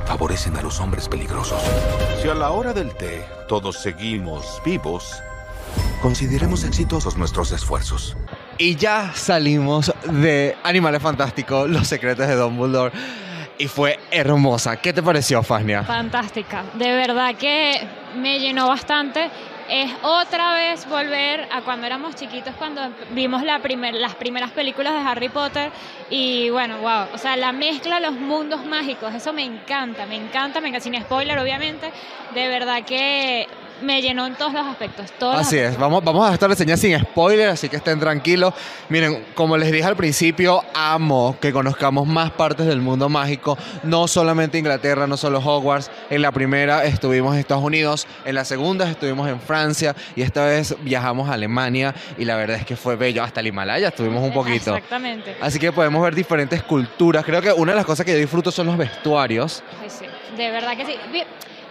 favorecen 0.09 0.57
a 0.57 0.63
los 0.63 0.79
hombres 0.79 1.07
peligrosos. 1.07 1.61
Si 2.19 2.27
a 2.27 2.33
la 2.33 2.49
hora 2.49 2.73
del 2.73 2.95
té 2.95 3.23
todos 3.47 3.77
seguimos 3.77 4.59
vivos, 4.65 5.21
consideremos 6.01 6.63
exitosos 6.63 7.15
nuestros 7.15 7.51
esfuerzos. 7.51 8.17
Y 8.57 8.75
ya 8.75 9.13
salimos 9.13 9.93
de 10.05 10.57
Animales 10.63 11.03
Fantásticos, 11.03 11.69
Los 11.69 11.87
Secretos 11.87 12.27
de 12.27 12.35
Dumbledore. 12.35 12.91
Y 13.59 13.67
fue 13.67 13.99
hermosa. 14.09 14.77
¿Qué 14.77 14.93
te 14.93 15.03
pareció, 15.03 15.43
Fania? 15.43 15.83
Fantástica, 15.83 16.63
de 16.73 16.91
verdad 16.91 17.35
que 17.35 17.87
me 18.15 18.39
llenó 18.39 18.67
bastante. 18.67 19.29
Es 19.69 19.91
otra 20.01 20.55
vez 20.55 20.89
volver 20.89 21.47
a 21.51 21.61
cuando 21.61 21.85
éramos 21.85 22.15
chiquitos, 22.15 22.55
cuando 22.55 22.81
vimos 23.11 23.43
la 23.43 23.59
primer, 23.59 23.93
las 23.93 24.15
primeras 24.15 24.49
películas 24.49 24.93
de 24.93 25.07
Harry 25.07 25.29
Potter. 25.29 25.71
Y 26.09 26.49
bueno, 26.49 26.79
wow, 26.79 27.05
o 27.13 27.17
sea, 27.19 27.35
la 27.35 27.51
mezcla 27.51 27.99
de 27.99 28.07
los 28.07 28.13
mundos 28.13 28.65
mágicos, 28.65 29.13
eso 29.13 29.31
me 29.31 29.43
encanta, 29.43 30.07
me 30.07 30.15
encanta, 30.15 30.59
me 30.59 30.69
encanta, 30.69 30.83
sin 30.83 30.99
spoiler, 30.99 31.37
obviamente. 31.37 31.91
De 32.33 32.47
verdad 32.47 32.83
que 32.83 33.47
me 33.81 34.01
llenó 34.01 34.25
en 34.27 34.35
todos 34.35 34.53
los 34.53 34.65
aspectos. 34.65 35.11
Todos 35.17 35.37
los 35.37 35.47
Así 35.47 35.57
es, 35.57 35.77
vamos, 35.77 36.03
vamos 36.03 36.29
a 36.29 36.33
estar 36.33 36.49
reseñando 36.49 36.81
sin 36.81 36.99
spoiler, 36.99 37.49
así 37.49 37.69
que 37.69 37.77
estén 37.77 37.99
tranquilos. 37.99 38.53
Miren, 38.89 39.25
como 39.35 39.57
les 39.57 39.71
dije 39.71 39.85
al 39.85 39.95
principio, 39.95 40.63
amo 40.73 41.37
que 41.39 41.51
conozcamos 41.51 42.07
más 42.07 42.31
partes 42.31 42.65
del 42.65 42.81
mundo 42.81 43.09
mágico, 43.09 43.57
no 43.83 44.07
solamente 44.07 44.57
Inglaterra, 44.57 45.07
no 45.07 45.17
solo 45.17 45.39
Hogwarts. 45.39 45.91
En 46.09 46.21
la 46.21 46.31
primera 46.31 46.85
estuvimos 46.85 47.33
en 47.33 47.39
Estados 47.39 47.63
Unidos, 47.63 48.07
en 48.25 48.35
la 48.35 48.45
segunda 48.45 48.89
estuvimos 48.89 49.29
en 49.29 49.39
Francia 49.39 49.95
y 50.15 50.21
esta 50.21 50.45
vez 50.45 50.75
viajamos 50.81 51.29
a 51.29 51.33
Alemania 51.33 51.93
y 52.17 52.25
la 52.25 52.35
verdad 52.35 52.57
es 52.57 52.65
que 52.65 52.75
fue 52.75 52.95
bello, 52.95 53.23
hasta 53.23 53.39
el 53.39 53.47
Himalaya 53.47 53.89
estuvimos 53.89 54.23
un 54.23 54.33
poquito. 54.33 54.75
Exactamente. 54.75 55.35
Así 55.41 55.59
que 55.59 55.71
podemos 55.71 56.01
ver 56.03 56.15
diferentes 56.15 56.63
culturas. 56.63 57.23
Creo 57.25 57.41
que 57.41 57.51
una 57.51 57.71
de 57.71 57.77
las 57.77 57.85
cosas 57.85 58.05
que 58.05 58.11
yo 58.11 58.17
disfruto 58.17 58.51
son 58.51 58.67
los 58.67 58.77
vestuarios. 58.77 59.63
Ay, 59.81 59.89
sí, 59.89 60.05
de 60.37 60.51
verdad 60.51 60.75
que 60.75 60.85
sí. 60.85 60.95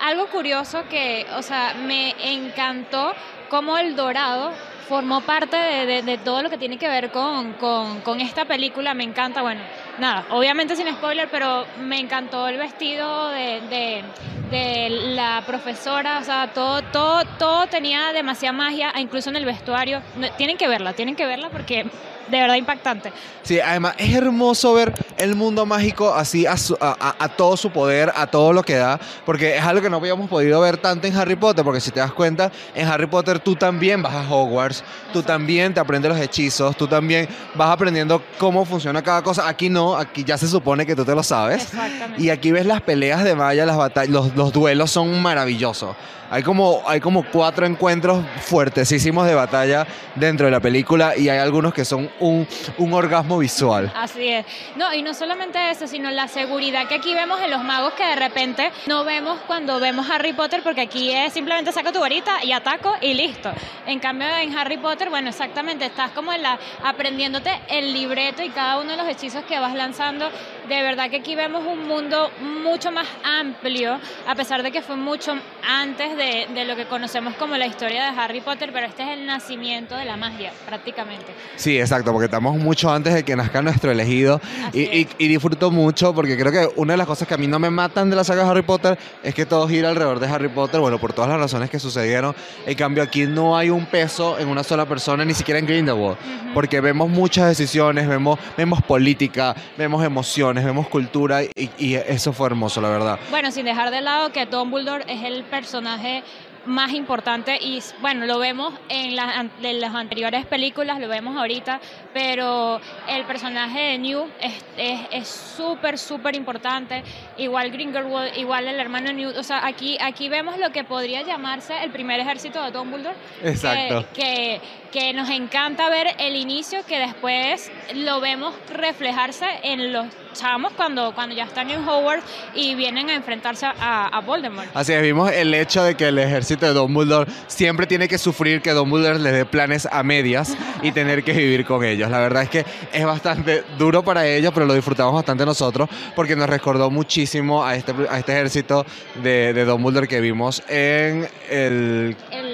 Algo 0.01 0.27
curioso 0.29 0.85
que, 0.89 1.27
o 1.37 1.43
sea, 1.43 1.75
me 1.75 2.15
encantó 2.33 3.13
cómo 3.51 3.77
el 3.79 3.97
dorado 3.97 4.53
formó 4.89 5.21
parte 5.21 5.57
de, 5.57 5.87
de- 5.87 6.03
de 6.03 6.19
todo 6.19 6.43
lo 6.43 6.51
que 6.51 6.57
tiene 6.59 6.79
que 6.79 6.89
ver 6.89 7.11
con, 7.11 7.55
con, 7.55 8.01
con 8.01 8.21
esta 8.21 8.45
película. 8.45 8.95
Me 8.95 9.05
encanta, 9.05 9.43
bueno, 9.43 9.61
nada, 9.99 10.27
obviamente 10.31 10.77
sin 10.77 10.89
spoiler, 10.93 11.29
pero 11.31 11.65
me 11.81 11.99
encantó 11.99 12.49
el 12.49 12.57
vestido 12.59 13.29
de, 13.31 13.61
de, 13.71 14.05
de 14.51 14.89
la 15.15 15.43
profesora, 15.47 16.19
o 16.21 16.25
sea, 16.25 16.51
todo, 16.53 16.83
todo, 16.83 17.25
todo 17.39 17.67
tenía 17.67 18.13
demasiada 18.13 18.53
magia, 18.53 18.93
incluso 18.99 19.31
en 19.31 19.37
el 19.37 19.45
vestuario. 19.45 20.01
No, 20.17 20.29
Tienen 20.33 20.57
que 20.57 20.69
verla, 20.69 20.93
tienen 20.93 21.17
que 21.17 21.27
verla 21.27 21.49
porque 21.51 21.87
de 22.29 22.39
verdad 22.43 22.57
impactante. 22.57 23.11
Sí, 23.43 23.59
además 23.59 23.95
es 23.97 24.15
hermoso 24.15 24.75
ver 24.75 24.93
el 25.17 25.35
mundo 25.35 25.65
mágico 25.65 26.13
así 26.15 26.45
a, 26.45 26.59
su- 26.59 26.77
a 26.79 27.29
todo 27.39 27.57
su 27.57 27.71
poder, 27.71 28.13
a 28.15 28.27
todo 28.27 28.53
lo 28.53 28.63
que 28.63 28.75
da, 28.75 29.01
porque 29.25 29.57
es 29.57 29.63
algo 29.65 29.81
que 29.81 29.89
no 29.89 29.97
habíamos 29.97 30.29
podido 30.29 30.61
ver 30.61 30.77
tanto 30.77 31.07
en 31.07 31.17
Harry 31.17 31.37
Potter, 31.37 31.65
porque 31.65 31.81
si 31.81 31.91
te 31.91 32.01
das 32.01 32.13
cuenta, 32.13 32.53
en 32.75 32.87
Harry 32.87 33.07
Potter 33.07 33.39
tú 33.39 33.57
también 33.57 34.03
vas 34.03 34.15
a 34.15 34.29
Hogwarts, 34.31 34.85
tú 35.15 35.23
también 35.23 35.73
te 35.73 35.81
aprendes 35.81 36.11
los 36.11 36.21
hechizos, 36.21 36.77
tú 36.77 36.87
también 36.87 37.27
vas 37.55 37.71
aprendiendo 37.71 38.23
cómo 38.37 38.67
funciona 38.67 39.03
cada 39.03 39.23
cosa. 39.23 39.49
Aquí 39.49 39.71
no, 39.71 39.88
aquí 39.97 40.25
ya 40.25 40.37
se 40.37 40.49
supone 40.49 40.85
que 40.85 40.95
tú 40.95 41.05
te 41.05 41.15
lo 41.15 41.23
sabes. 41.23 41.63
Exactamente. 41.63 42.23
Y 42.23 42.31
aquí 42.31 42.53
ves 42.53 42.67
las 42.67 42.81
peleas 42.81 43.25
de 43.25 43.35
Maya, 43.35 43.65
las 43.65 43.77
batallas, 43.77 44.11
los, 44.11 44.37
los 44.37 44.53
duelos 44.53 44.91
son 44.91 45.23
maravillosos. 45.23 45.97
Hay 46.31 46.43
como, 46.43 46.83
hay 46.87 47.01
como 47.01 47.25
cuatro 47.25 47.65
encuentros 47.65 48.25
fuertesísimos 48.43 49.27
de 49.27 49.35
batalla 49.35 49.87
dentro 50.15 50.45
de 50.45 50.53
la 50.53 50.61
película 50.61 51.17
y 51.17 51.31
hay 51.31 51.39
algunos 51.39 51.73
que 51.73 51.87
son 51.87 52.11
un, 52.21 52.47
un 52.77 52.93
orgasmo 52.93 53.39
visual. 53.39 53.91
Así 53.97 54.29
es. 54.29 54.45
No, 54.77 54.93
y 54.93 55.03
no 55.03 55.15
solamente 55.15 55.71
eso, 55.71 55.87
sino 55.87 56.11
la 56.11 56.29
seguridad 56.29 56.87
que 56.87 56.97
aquí 56.97 57.15
vemos 57.15 57.41
en 57.41 57.51
los 57.51 57.65
magos 57.65 57.95
que 57.95 58.05
de 58.05 58.17
repente 58.17 58.71
no 58.87 59.05
vemos 59.05 59.39
cuando 59.47 59.81
vemos 59.81 60.11
Harry 60.11 60.35
Potter, 60.35 60.61
porque 60.63 60.83
aquí 60.83 61.11
es 61.11 61.33
simplemente 61.33 61.73
saco 61.73 61.93
tu 61.93 62.01
varita 62.01 62.45
y 62.45 62.53
ataco 62.53 62.95
y 63.01 63.15
listo. 63.15 63.51
En 63.87 63.99
cambio, 63.99 64.29
en 64.29 64.57
Harry 64.57 64.77
Potter, 64.77 65.09
bueno, 65.09 65.31
exactamente, 65.31 65.87
estás 65.87 66.11
como 66.11 66.33
en 66.33 66.43
la, 66.43 66.59
aprendiéndote 66.85 67.51
el 67.69 67.93
libreto 67.93 68.43
y 68.43 68.51
cada 68.51 68.79
uno 68.79 68.91
de 68.91 68.97
los 68.99 69.09
hechizos 69.09 69.45
que 69.45 69.59
vas 69.59 69.75
lanzando. 69.75 70.29
De 70.69 70.83
verdad 70.83 71.11
que 71.11 71.17
aquí 71.17 71.35
vemos 71.35 71.65
un 71.67 71.89
mundo 71.89 72.31
mucho 72.63 72.91
más 72.93 73.07
amplio, 73.25 73.99
a 74.27 74.35
pesar 74.35 74.63
de 74.63 74.71
que 74.71 74.83
fue 74.83 74.97
mucho 74.97 75.35
antes 75.67 76.17
de, 76.17 76.47
de 76.53 76.65
lo 76.65 76.77
que 76.77 76.87
conocemos 76.87 77.35
como 77.35 77.57
la 77.57 77.67
historia 77.67 78.11
de 78.11 78.21
Harry 78.21 78.41
Potter, 78.41 78.71
pero 78.73 78.87
este 78.87 79.03
es 79.03 79.11
el 79.11 79.27
nacimiento 79.27 79.97
de 79.97 80.05
la 80.05 80.17
magia, 80.17 80.53
prácticamente. 80.67 81.33
Sí, 81.57 81.79
exacto, 81.79 82.13
porque 82.13 82.27
estamos 82.27 82.57
mucho 82.57 82.91
antes 82.91 83.15
de 83.15 83.23
que 83.25 83.35
nazca 83.35 83.63
nuestro 83.63 83.91
elegido 83.91 84.41
y 84.73 85.29
disfruto 85.29 85.71
mucho 85.71 86.15
porque 86.15 86.37
creo 86.37 86.53
que 86.53 86.69
una 86.77 86.93
de 86.95 86.99
las 86.99 87.07
cosas 87.07 87.27
que 87.27 87.35
a 87.35 87.39
mí 87.39 87.47
no 87.47 87.59
me 87.59 87.71
matan 87.71 88.11
de 88.11 88.17
la 88.17 88.25
saga 88.25 88.45
de 88.45 88.51
Harry 88.51 88.63
Potter 88.63 88.99
es 89.23 89.35
que 89.35 89.47
todo 89.47 89.67
gira 89.69 89.89
alrededor 89.89 90.21
de 90.21 90.27
Harry 90.27 90.49
Potter, 90.49 90.81
bueno, 90.81 90.99
por 90.99 91.13
todas 91.13 91.31
las 91.31 91.41
razones 91.41 91.71
que 91.71 91.79
sucedieron. 91.79 92.35
En 92.67 92.75
cambio, 92.75 93.03
aquí 93.03 93.27
no 93.27 93.57
hay 93.57 93.71
un 93.71 93.87
peso 93.87 94.39
en 94.39 94.49
una 94.49 94.63
sola 94.63 94.87
persona, 94.87 95.25
ni 95.25 95.35
siquiera 95.35 95.59
en 95.59 95.67
Grindelwald, 95.67 96.19
porque 96.53 96.81
vemos 96.81 97.09
muchas 97.09 97.49
decisiones, 97.49 98.07
vemos, 98.07 98.39
vemos 98.57 98.83
política, 98.83 99.55
vemos 99.77 100.05
emociones, 100.05 100.58
vemos 100.65 100.89
cultura 100.89 101.43
y, 101.43 101.51
y 101.79 101.95
eso 101.95 102.33
fue 102.33 102.47
hermoso, 102.47 102.81
la 102.81 102.89
verdad. 102.89 103.19
Bueno, 103.31 103.51
sin 103.51 103.65
dejar 103.65 103.91
de 103.91 104.01
lado 104.01 104.33
que 104.33 104.47
Dumbledore 104.47 105.05
es 105.09 105.23
el 105.25 105.45
personaje 105.45 106.23
más 106.67 106.93
importante 106.93 107.57
y 107.63 107.81
bueno, 108.03 108.27
lo 108.27 108.39
vemos 108.39 108.75
en, 108.91 109.17
las 109.17 109.35
an- 109.39 109.51
en 109.63 109.81
las 109.81 109.95
anteriores 109.95 110.45
películas, 110.45 111.01
lo 111.01 111.09
vemos 111.09 111.35
ahorita, 111.37 111.81
pero 112.13 112.79
el 113.09 113.25
personaje 113.25 113.79
de 113.81 113.99
New 113.99 114.27
es 114.41 114.53
es- 114.77 115.01
es 115.13 115.29
súper, 115.29 115.97
súper 115.97 116.37
importante, 116.37 117.03
igual 117.39 117.71
Grindelwald, 117.71 118.37
igual 118.37 118.69
el 118.69 118.79
hermano 118.79 119.13
Newt, 119.13 119.37
o 119.39 119.43
sea, 119.43 119.65
aquí, 119.67 119.97
aquí 120.01 120.29
vemos 120.29 120.59
lo 120.59 120.71
que 120.71 120.85
podría 120.85 121.23
llamarse 121.23 121.73
el 121.83 121.91
primer 121.91 122.21
ejército 122.21 122.63
de 122.63 122.71
Dumbledore, 122.71 123.17
Exacto. 123.43 124.05
que, 124.13 124.61
que 124.88 124.88
nos 125.15 125.31
encanta 125.31 125.89
ver 125.91 126.09
el 126.19 126.35
inicio, 126.37 126.81
que 126.87 126.99
después 126.99 127.71
lo 127.95 128.21
vemos 128.21 128.55
reflejarse 128.73 129.47
en 129.63 129.93
los 129.93 130.07
chamos 130.35 130.73
cuando, 130.75 131.15
cuando 131.15 131.35
ya 131.35 131.45
están 131.45 131.71
en 131.71 131.87
Hogwarts 131.87 132.25
y 132.55 132.75
vienen 132.75 133.09
a 133.11 133.15
enfrentarse 133.15 133.67
a, 133.67 134.07
a 134.09 134.21
Voldemort. 134.21 134.69
Así 134.75 134.93
es, 134.93 135.03
vimos 135.03 135.31
el 135.33 135.53
hecho 135.55 135.83
de 135.83 135.95
que 135.95 136.09
el 136.09 136.19
ejército 136.19 136.67
de 136.67 136.73
Dumbledore 136.73 137.31
siempre 137.49 137.87
tiene 137.87 138.09
que 138.09 138.19
sufrir 138.19 138.61
que 138.63 138.71
Dumbledore 138.73 139.19
les 139.19 139.33
dé 139.33 139.45
planes 139.45 139.87
a 139.91 140.03
medias 140.03 140.57
y 140.83 140.93
tener 140.93 141.23
que 141.25 141.33
vivir 141.33 141.65
con 141.65 141.85
ellos. 141.85 142.11
La 142.11 142.21
verdad 142.21 142.43
es 142.45 142.51
que 142.51 142.65
es 142.93 143.05
bastante 143.05 143.65
duro 143.79 144.03
para 144.05 144.27
ellos, 144.27 144.53
pero 144.55 144.67
lo 144.67 144.75
disfrutamos 144.75 145.15
bastante 145.15 145.45
nosotros 145.45 145.89
porque 146.15 146.37
nos 146.37 146.49
recordó 146.49 146.91
muchísimo 146.91 147.65
a 147.65 147.75
este, 147.77 147.93
a 148.11 148.19
este 148.19 148.33
ejército 148.33 148.85
de, 149.23 149.53
de 149.53 149.65
Dumbledore 149.65 150.07
que 150.09 150.21
vimos 150.21 150.63
en 150.69 151.29
el 151.51 152.17
El- 152.31 152.48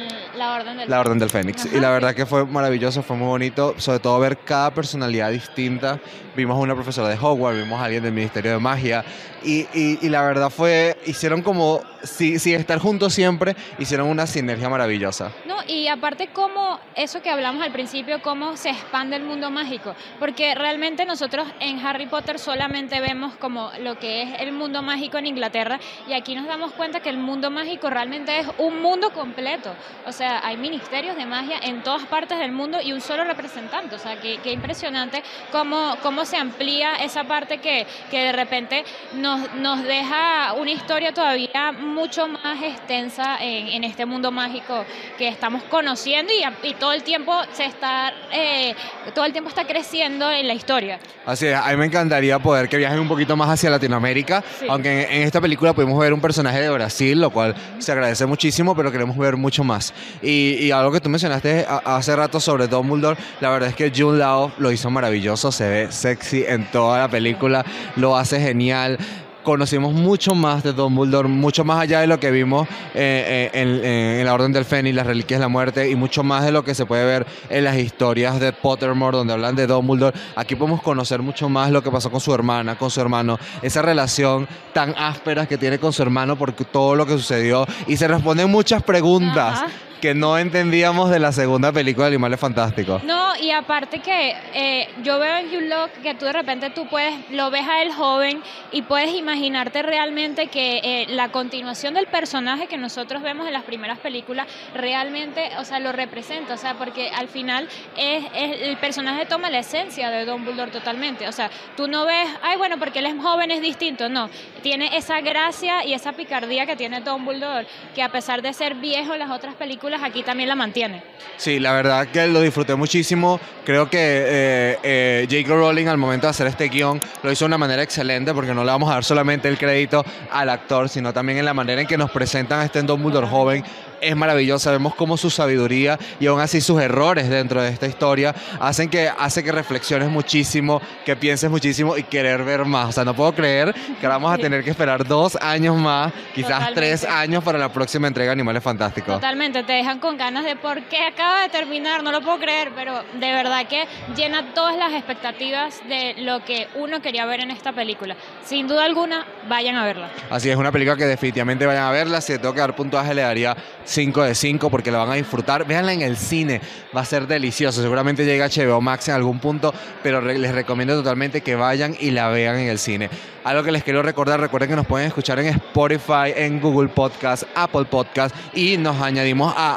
la 0.55 0.61
Orden 0.61 0.77
del 0.79 0.91
la 0.91 1.01
Orden 1.01 1.19
del 1.19 1.31
Fénix. 1.31 1.67
Ajá, 1.67 1.77
y 1.77 1.81
la 1.81 1.91
verdad 1.91 2.15
que 2.15 2.27
fue 2.27 2.45
maravilloso, 2.47 3.03
fue 3.03 3.17
muy 3.17 3.27
bonito, 3.27 3.75
sobre 3.79 3.99
todo 3.99 4.19
ver 4.21 4.39
cada 4.39 4.73
personalidad 4.73 5.31
distinta. 5.31 5.99
Vimos 6.37 6.57
a 6.57 6.61
una 6.61 6.75
profesora 6.75 7.09
de 7.09 7.17
Hogwarts, 7.21 7.61
vimos 7.63 7.81
a 7.81 7.85
alguien 7.85 8.03
del 8.03 8.13
Ministerio 8.13 8.53
de 8.53 8.59
Magia. 8.59 9.05
Y, 9.43 9.67
y- 9.75 9.99
y 10.01 10.09
la 10.09 10.23
verdad 10.23 10.49
fue, 10.51 10.97
hicieron 11.07 11.43
como, 11.43 11.83
si, 12.03 12.39
si 12.39 12.55
estar 12.55 12.79
juntos 12.79 13.13
siempre, 13.13 13.55
hicieron 13.79 14.09
una 14.09 14.27
sinergia 14.27 14.69
maravillosa. 14.71 15.31
No, 15.47 15.57
y 15.69 15.87
aparte 15.89 16.29
cómo, 16.33 16.81
eso 16.97 17.21
que 17.21 17.29
hablamos 17.31 17.63
al 17.63 17.71
principio, 17.71 18.23
cómo 18.23 18.57
se 18.57 18.71
expande 18.71 19.17
el 19.17 19.23
mundo 19.23 19.51
mágico, 19.51 19.95
porque 20.19 20.55
realmente 20.55 21.05
nosotros 21.05 21.47
en 21.61 21.79
Harry 21.87 22.07
Potter 22.07 22.39
solamente 22.39 23.01
vemos 23.03 23.35
como 23.37 23.71
lo 23.81 23.99
que 23.99 24.23
es 24.23 24.41
el 24.41 24.53
mundo 24.53 24.81
mágico 24.83 25.19
en 25.19 25.27
Inglaterra 25.27 25.79
y 26.09 26.15
aquí 26.15 26.35
nos 26.35 26.47
damos 26.47 26.73
cuenta 26.73 27.01
que 27.01 27.11
el 27.11 27.19
mundo 27.19 27.51
mágico 27.51 27.91
realmente 27.91 28.39
es 28.41 28.47
un 28.59 28.81
mundo 28.81 29.11
completo, 29.13 29.75
o 30.07 30.13
sea, 30.13 30.39
hay 30.45 30.57
ministerios 30.57 31.17
de 31.17 31.27
magia 31.27 31.59
en 31.63 31.83
todas 31.83 32.05
partes 32.05 32.39
del 32.39 32.53
mundo 32.53 32.79
y 32.83 32.93
un 32.93 33.01
solo 33.01 33.25
representante, 33.25 33.95
o 33.95 33.99
sea, 33.99 34.17
que 34.21 34.53
impresionante 34.53 35.23
cómo, 35.53 35.97
cómo 36.03 36.25
se 36.25 36.37
amplía 36.37 36.97
esa 36.97 37.25
parte 37.25 37.59
que, 37.59 37.87
que 38.11 38.19
de 38.25 38.33
repente 38.33 38.85
nos, 39.15 39.55
nos 39.55 39.83
deja 39.83 40.53
una 40.55 40.71
historia 40.71 41.13
todavía 41.13 41.73
mucho 41.73 42.29
más 42.29 42.63
extensa 42.63 43.39
en, 43.41 43.69
en 43.69 43.85
este 43.85 44.07
mundo 44.07 44.31
mágico 44.31 44.85
que 45.19 45.29
estamos 45.29 45.63
conociendo 45.65 46.33
y, 46.63 46.75
todo 46.75 46.93
el 46.93 47.03
tiempo 47.05 47.33
se 47.53 47.65
está 47.65 48.13
eh, 48.33 48.75
todo 49.15 49.25
el 49.25 49.33
tiempo 49.33 49.49
está 49.49 49.65
creciendo 49.67 50.31
en 50.31 50.47
la 50.49 50.55
historia. 50.55 50.99
Así 51.25 51.47
es, 51.47 51.55
a 51.55 51.71
mí 51.71 51.77
me 51.77 51.87
encantaría 51.87 52.39
poder 52.39 52.69
que 52.69 52.77
viajen 52.77 52.99
un 52.99 53.09
poquito 53.09 53.37
más 53.37 53.49
hacia 53.49 53.71
Latinoamérica, 53.71 54.43
Sí. 54.59 54.67
aunque 54.69 55.05
en, 55.05 55.13
en 55.13 55.23
esta 55.23 55.41
película 55.41 55.73
pudimos 55.73 55.99
ver 55.99 56.13
un 56.13 56.21
personaje 56.21 56.61
de 56.61 56.69
Brasil, 56.71 57.21
lo 57.21 57.31
cual 57.31 57.55
se 57.79 57.93
agradece 57.93 58.27
muchísimo, 58.27 58.75
pero 58.75 58.91
queremos 58.91 59.17
ver 59.17 59.37
mucho 59.37 59.65
más. 59.65 59.95
Y, 60.21 60.34
y 60.35 60.71
algo 60.71 60.91
que 60.93 61.01
tú 61.01 61.09
mencionaste 61.09 61.67
hace 61.85 62.17
rato 62.17 62.41
sobre 62.41 62.67
Dumbledore, 62.69 63.19
la 63.41 63.51
verdad 63.51 63.69
es 63.71 63.75
que 63.75 63.93
June 63.95 64.19
Lao 64.19 64.53
lo 64.59 64.71
hizo 64.73 64.91
maravilloso, 64.91 65.51
se 65.53 65.69
ve 65.69 65.93
sexy 65.93 66.45
en 66.47 66.71
toda 66.71 66.99
la 67.01 67.09
película, 67.09 67.65
lo 67.97 68.17
hace 68.17 68.41
genial. 68.41 68.99
Conocimos 69.43 69.93
mucho 69.93 70.35
más 70.35 70.63
de 70.63 70.73
Dumbledore, 70.73 71.29
mucho 71.29 71.65
más 71.67 71.79
allá 71.79 72.01
de 72.01 72.07
lo 72.07 72.19
que 72.19 72.31
vimos 72.31 72.67
eh, 72.95 73.51
eh, 73.53 73.61
en, 73.61 73.85
en- 73.85 74.25
la 74.25 74.33
Orden 74.33 74.55
del 74.55 74.65
Fénix, 74.65 74.97
las 74.97 75.07
Reliquias 75.07 75.39
de 75.39 75.45
la 75.45 75.49
Muerte, 75.49 75.91
y 75.91 75.95
mucho 75.97 76.23
más 76.23 76.47
de 76.47 76.51
lo 76.51 76.65
que 76.65 76.75
se 76.75 76.87
puede 76.87 77.05
ver 77.05 77.27
en 77.51 77.63
las 77.65 77.77
historias 77.77 78.41
de 78.41 78.55
Pottermore, 78.55 79.19
donde 79.19 79.35
hablan 79.35 79.55
de 79.55 79.67
Dumbledore. 79.67 80.17
Aquí 80.35 80.55
podemos 80.57 80.81
conocer 80.81 81.21
mucho 81.21 81.51
más 81.51 81.71
lo 81.71 81.83
que 81.83 81.91
pasó 81.91 82.11
con 82.11 82.21
su 82.21 82.33
hermana, 82.33 82.79
con 82.79 82.91
su 82.91 83.03
hermano, 83.03 83.39
esa 83.61 83.83
relación 83.83 84.49
tan 84.73 84.95
áspera 84.97 85.45
que 85.45 85.59
tiene 85.59 85.79
con 85.79 85.93
su 85.93 86.01
hermano 86.01 86.37
por 86.37 86.53
todo 86.55 86.95
lo 86.95 87.05
que 87.05 87.13
sucedió, 87.13 87.67
y 87.87 87.99
se 87.99 88.09
responden 88.09 88.51
muchas 88.51 88.83
preguntas. 88.83 89.63
Que 90.05 90.13
no 90.13 90.37
entendíamos 90.37 91.09
de 91.09 91.19
la 91.19 91.33
segunda 91.33 91.73
película 91.73 92.05
de 92.05 92.17
Animales 92.17 92.39
Fantásticos. 92.39 93.03
No, 93.05 93.35
y 93.41 93.53
aparte 93.53 94.01
que 94.01 94.37
eh, 94.53 94.87
yo 95.03 95.19
veo 95.19 95.35
en 95.39 95.47
Hugh 95.47 95.67
Locke 95.67 96.03
que 96.03 96.15
tú 96.15 96.27
de 96.27 96.35
repente 96.35 96.69
tú 96.69 96.87
puedes, 96.89 97.15
lo 97.31 97.51
ves 97.51 97.67
a 97.67 97.81
él 97.81 97.91
joven 97.91 98.43
y 98.71 98.83
puedes 98.83 99.15
imaginarte 99.15 99.81
realmente 99.83 100.49
que 100.49 100.83
eh, 100.85 101.07
la 101.09 101.31
continuación 101.31 101.95
del 101.95 102.07
personaje 102.07 102.67
que 102.67 102.77
nosotros 102.77 103.23
vemos 103.23 103.47
en 103.47 103.55
las 103.55 103.63
primeras 103.63 103.99
películas 103.99 104.47
realmente, 104.75 105.53
o 105.59 105.65
sea, 105.65 105.81
lo 105.81 105.91
representa, 105.91 106.53
o 106.53 106.59
sea, 106.59 106.75
porque 106.75 107.09
al 107.09 107.29
final 107.29 107.67
es, 107.97 108.27
el 108.35 108.77
personaje 108.77 109.25
toma 109.25 109.49
la 109.49 109.61
esencia 109.61 110.11
de 110.11 110.27
Dumbledore 110.27 110.71
totalmente, 110.71 111.27
o 111.29 111.33
sea, 111.33 111.51
tú 111.79 111.89
no 111.89 112.05
ves, 112.05 112.29
ay, 112.43 112.59
bueno, 112.59 112.79
porque 112.79 112.99
él 112.99 113.07
es 113.07 113.15
joven 113.23 113.51
es 113.51 113.63
distinto, 113.63 114.11
no, 114.11 114.29
tiene 114.63 114.99
esa 114.99 115.23
gracia 115.23 115.83
y 115.87 115.95
esa 115.95 116.13
picardía 116.13 116.67
que 116.67 116.77
tiene 116.77 117.01
Dumbledore, 117.01 117.67
que 117.95 118.03
a 118.03 118.11
pesar 118.11 118.43
de 118.43 118.53
ser 118.53 118.75
viejo 118.75 119.15
en 119.15 119.21
las 119.21 119.31
otras 119.31 119.55
películas, 119.55 119.94
aquí 120.03 120.23
también 120.23 120.49
la 120.49 120.55
mantiene. 120.55 121.03
Sí, 121.37 121.59
la 121.59 121.73
verdad 121.73 122.07
que 122.09 122.27
lo 122.29 122.41
disfruté 122.41 122.75
muchísimo. 122.75 123.41
Creo 123.65 123.89
que 123.91 123.99
eh, 123.99 124.79
eh, 124.83 125.27
J.K. 125.29 125.55
Rowling 125.55 125.87
al 125.89 125.97
momento 125.99 126.27
de 126.27 126.31
hacer 126.31 126.47
este 126.47 126.69
guion 126.69 127.01
lo 127.23 127.33
hizo 127.33 127.45
de 127.45 127.47
una 127.47 127.59
manera 127.59 127.83
excelente 127.83 128.33
porque 128.33 128.55
no 128.55 128.63
le 128.63 128.71
vamos 128.71 128.91
a 128.91 128.95
dar 128.95 129.05
solamente 129.05 129.49
el 129.49 129.59
crédito 129.59 130.05
al 130.31 130.49
actor, 130.51 130.89
sino 130.89 131.13
también 131.13 131.39
en 131.39 131.45
la 131.45 131.55
manera 131.55 131.81
en 131.81 131.87
que 131.87 131.97
nos 131.99 132.11
presentan 132.11 132.61
a 132.61 132.65
este 132.65 132.83
Dumbledore 132.83 133.27
joven. 133.27 133.65
Es 134.01 134.15
maravillosa, 134.15 134.71
vemos 134.71 134.95
cómo 134.95 135.17
su 135.17 135.31
sabiduría 135.31 135.99
y 136.21 136.27
aún 136.27 136.39
así 136.39 136.61
sus 136.61 136.79
errores 136.81 137.31
dentro 137.31 137.63
de 137.63 137.71
esta 137.71 137.87
historia 137.87 138.35
hacen 138.61 138.91
que, 138.91 139.09
hace 139.09 139.43
que 139.43 139.51
reflexiones 139.51 140.11
muchísimo, 140.11 140.83
que 141.07 141.17
pienses 141.17 141.51
muchísimo 141.51 141.97
y 141.97 142.03
querer 142.03 142.45
ver 142.45 142.67
más. 142.67 142.91
O 142.91 142.93
sea, 142.93 143.05
no 143.05 143.15
puedo 143.15 143.35
creer 143.35 143.73
que 143.73 144.05
ahora 144.07 144.19
vamos 144.19 144.35
a 144.35 144.37
tener 144.37 144.63
que 144.63 144.71
esperar 144.71 145.07
dos 145.07 145.37
años 145.41 145.77
más, 145.77 146.13
quizás 146.35 146.51
Totalmente. 146.51 146.81
tres 146.81 147.05
años 147.05 147.43
para 147.43 147.59
la 147.59 147.73
próxima 147.73 148.07
entrega 148.07 148.29
de 148.29 148.33
Animales 148.35 148.63
Fantásticos. 148.63 149.15
Totalmente, 149.15 149.63
te 149.63 149.73
dejan 149.85 150.01
con 150.01 150.17
ganas 150.17 150.47
de 150.47 150.57
por 150.57 150.83
qué 150.85 151.05
acaba 151.05 151.43
de 151.43 151.51
terminar, 151.51 152.03
no 152.03 152.11
lo 152.11 152.23
puedo 152.23 152.39
creer, 152.39 152.73
pero 152.75 153.03
de 153.21 153.33
verdad 153.33 153.67
que 153.69 153.85
llena 154.17 154.55
todas 154.55 154.79
las 154.79 154.95
expectativas 154.95 155.83
de 155.87 156.15
lo 156.23 156.43
que 156.43 156.69
uno 156.77 157.03
quería 157.03 157.27
ver 157.27 157.41
en 157.41 157.51
esta 157.51 157.71
película. 157.73 158.17
Sin 158.43 158.67
duda 158.67 158.87
alguna, 158.87 159.27
vayan 159.47 159.77
a 159.77 159.85
verla. 159.85 160.09
Así 160.31 160.49
es, 160.49 160.57
una 160.57 160.73
película 160.73 160.97
que 160.97 161.05
definitivamente 161.05 161.67
vayan 161.67 161.85
a 161.85 161.91
verla. 161.91 162.23
Si 162.23 162.33
tengo 162.39 162.55
que 162.55 162.61
dar 162.61 162.75
puntaje, 162.75 163.13
le 163.13 163.21
daría 163.21 163.55
5 163.85 164.23
de 164.23 164.35
5 164.35 164.71
porque 164.71 164.91
la 164.91 165.01
van 165.01 165.11
a 165.11 165.15
disfrutar. 165.17 165.67
Véanla 165.67 165.93
en 165.93 166.01
el 166.01 166.17
cine, 166.17 166.63
va 166.97 167.03
a 167.03 167.05
ser 167.05 167.27
delicioso. 167.27 167.83
Seguramente 167.83 168.25
llega 168.25 168.49
HBO 168.49 168.81
Max 168.81 169.09
en 169.09 169.17
algún 169.17 169.39
punto, 169.39 169.75
pero 170.03 170.23
les 170.23 170.55
recomiendo 170.55 170.95
totalmente 170.95 171.43
que 171.43 171.57
vayan 171.57 171.95
y 172.01 172.11
la 172.11 172.29
vean 172.29 172.57
en 172.57 172.69
el 172.71 172.79
cine. 172.79 173.11
Algo 173.45 173.63
que 173.63 173.73
les 173.73 173.85
quiero 173.85 174.03
recordar, 174.03 174.41
recuerden 174.41 174.71
que 174.71 174.77
nos 174.77 174.87
pueden 174.87 175.09
escuchar 175.09 175.39
en 175.41 175.49
Spotify, 175.49 176.33
en 176.35 176.63
Google 176.63 176.89
Podcast, 176.89 177.43
Apple 177.55 177.85
Podcast 177.85 178.35
y 178.55 178.79
nos 178.79 178.99
añadimos 179.03 179.53
a 179.55 179.74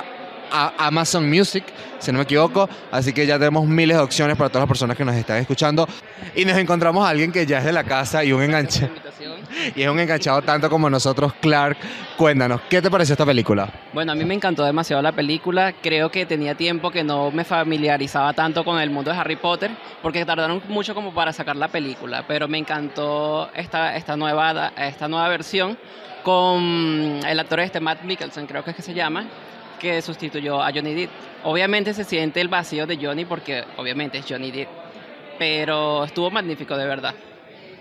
Amazon 0.51 1.29
Music, 1.29 1.63
si 1.99 2.11
no 2.11 2.17
me 2.17 2.23
equivoco. 2.23 2.69
Así 2.91 3.13
que 3.13 3.25
ya 3.25 3.37
tenemos 3.37 3.65
miles 3.65 3.97
de 3.97 4.03
opciones 4.03 4.37
para 4.37 4.49
todas 4.49 4.63
las 4.63 4.67
personas 4.67 4.97
que 4.97 5.05
nos 5.05 5.15
están 5.15 5.37
escuchando. 5.37 5.87
Y 6.35 6.45
nos 6.45 6.57
encontramos 6.57 7.05
a 7.05 7.09
alguien 7.09 7.31
que 7.31 7.45
ya 7.45 7.59
es 7.59 7.65
de 7.65 7.73
la 7.73 7.83
casa 7.83 8.23
y 8.23 8.31
un 8.31 8.41
enganche. 8.41 8.89
Y 9.75 9.81
es 9.81 9.89
un 9.89 9.99
enganchado 9.99 10.41
tanto 10.41 10.69
como 10.69 10.89
nosotros, 10.89 11.33
Clark. 11.41 11.77
Cuéntanos, 12.15 12.61
¿qué 12.69 12.81
te 12.81 12.89
pareció 12.89 13.13
esta 13.13 13.25
película? 13.25 13.69
Bueno, 13.93 14.11
a 14.11 14.15
mí 14.15 14.23
me 14.23 14.33
encantó 14.33 14.63
demasiado 14.63 15.01
la 15.01 15.11
película. 15.11 15.73
Creo 15.81 16.09
que 16.11 16.25
tenía 16.25 16.55
tiempo 16.55 16.91
que 16.91 17.03
no 17.03 17.31
me 17.31 17.43
familiarizaba 17.43 18.33
tanto 18.33 18.63
con 18.63 18.79
el 18.79 18.89
mundo 18.89 19.11
de 19.11 19.17
Harry 19.17 19.35
Potter, 19.35 19.71
porque 20.01 20.25
tardaron 20.25 20.61
mucho 20.69 20.93
como 20.93 21.13
para 21.13 21.33
sacar 21.33 21.55
la 21.55 21.67
película. 21.67 22.25
Pero 22.27 22.47
me 22.47 22.57
encantó 22.57 23.49
esta, 23.53 23.95
esta, 23.95 24.15
nueva, 24.15 24.73
esta 24.77 25.07
nueva 25.07 25.27
versión 25.29 25.77
con 26.23 27.19
el 27.25 27.39
actor 27.39 27.61
este 27.61 27.79
Matt 27.79 28.03
Mikkelsen, 28.03 28.47
creo 28.47 28.63
que 28.63 28.71
es 28.71 28.75
que 28.75 28.81
se 28.81 28.93
llama, 28.93 29.25
que 29.79 30.01
sustituyó 30.01 30.61
a 30.61 30.71
Johnny 30.71 30.93
Depp. 30.93 31.11
Obviamente 31.43 31.93
se 31.93 32.03
siente 32.03 32.41
el 32.41 32.47
vacío 32.47 32.85
de 32.87 32.97
Johnny 32.97 33.25
porque 33.25 33.63
obviamente 33.77 34.17
es 34.17 34.25
Johnny 34.27 34.51
Depp, 34.51 34.69
pero 35.37 36.03
estuvo 36.03 36.29
magnífico 36.29 36.75
de 36.75 36.85
verdad. 36.85 37.15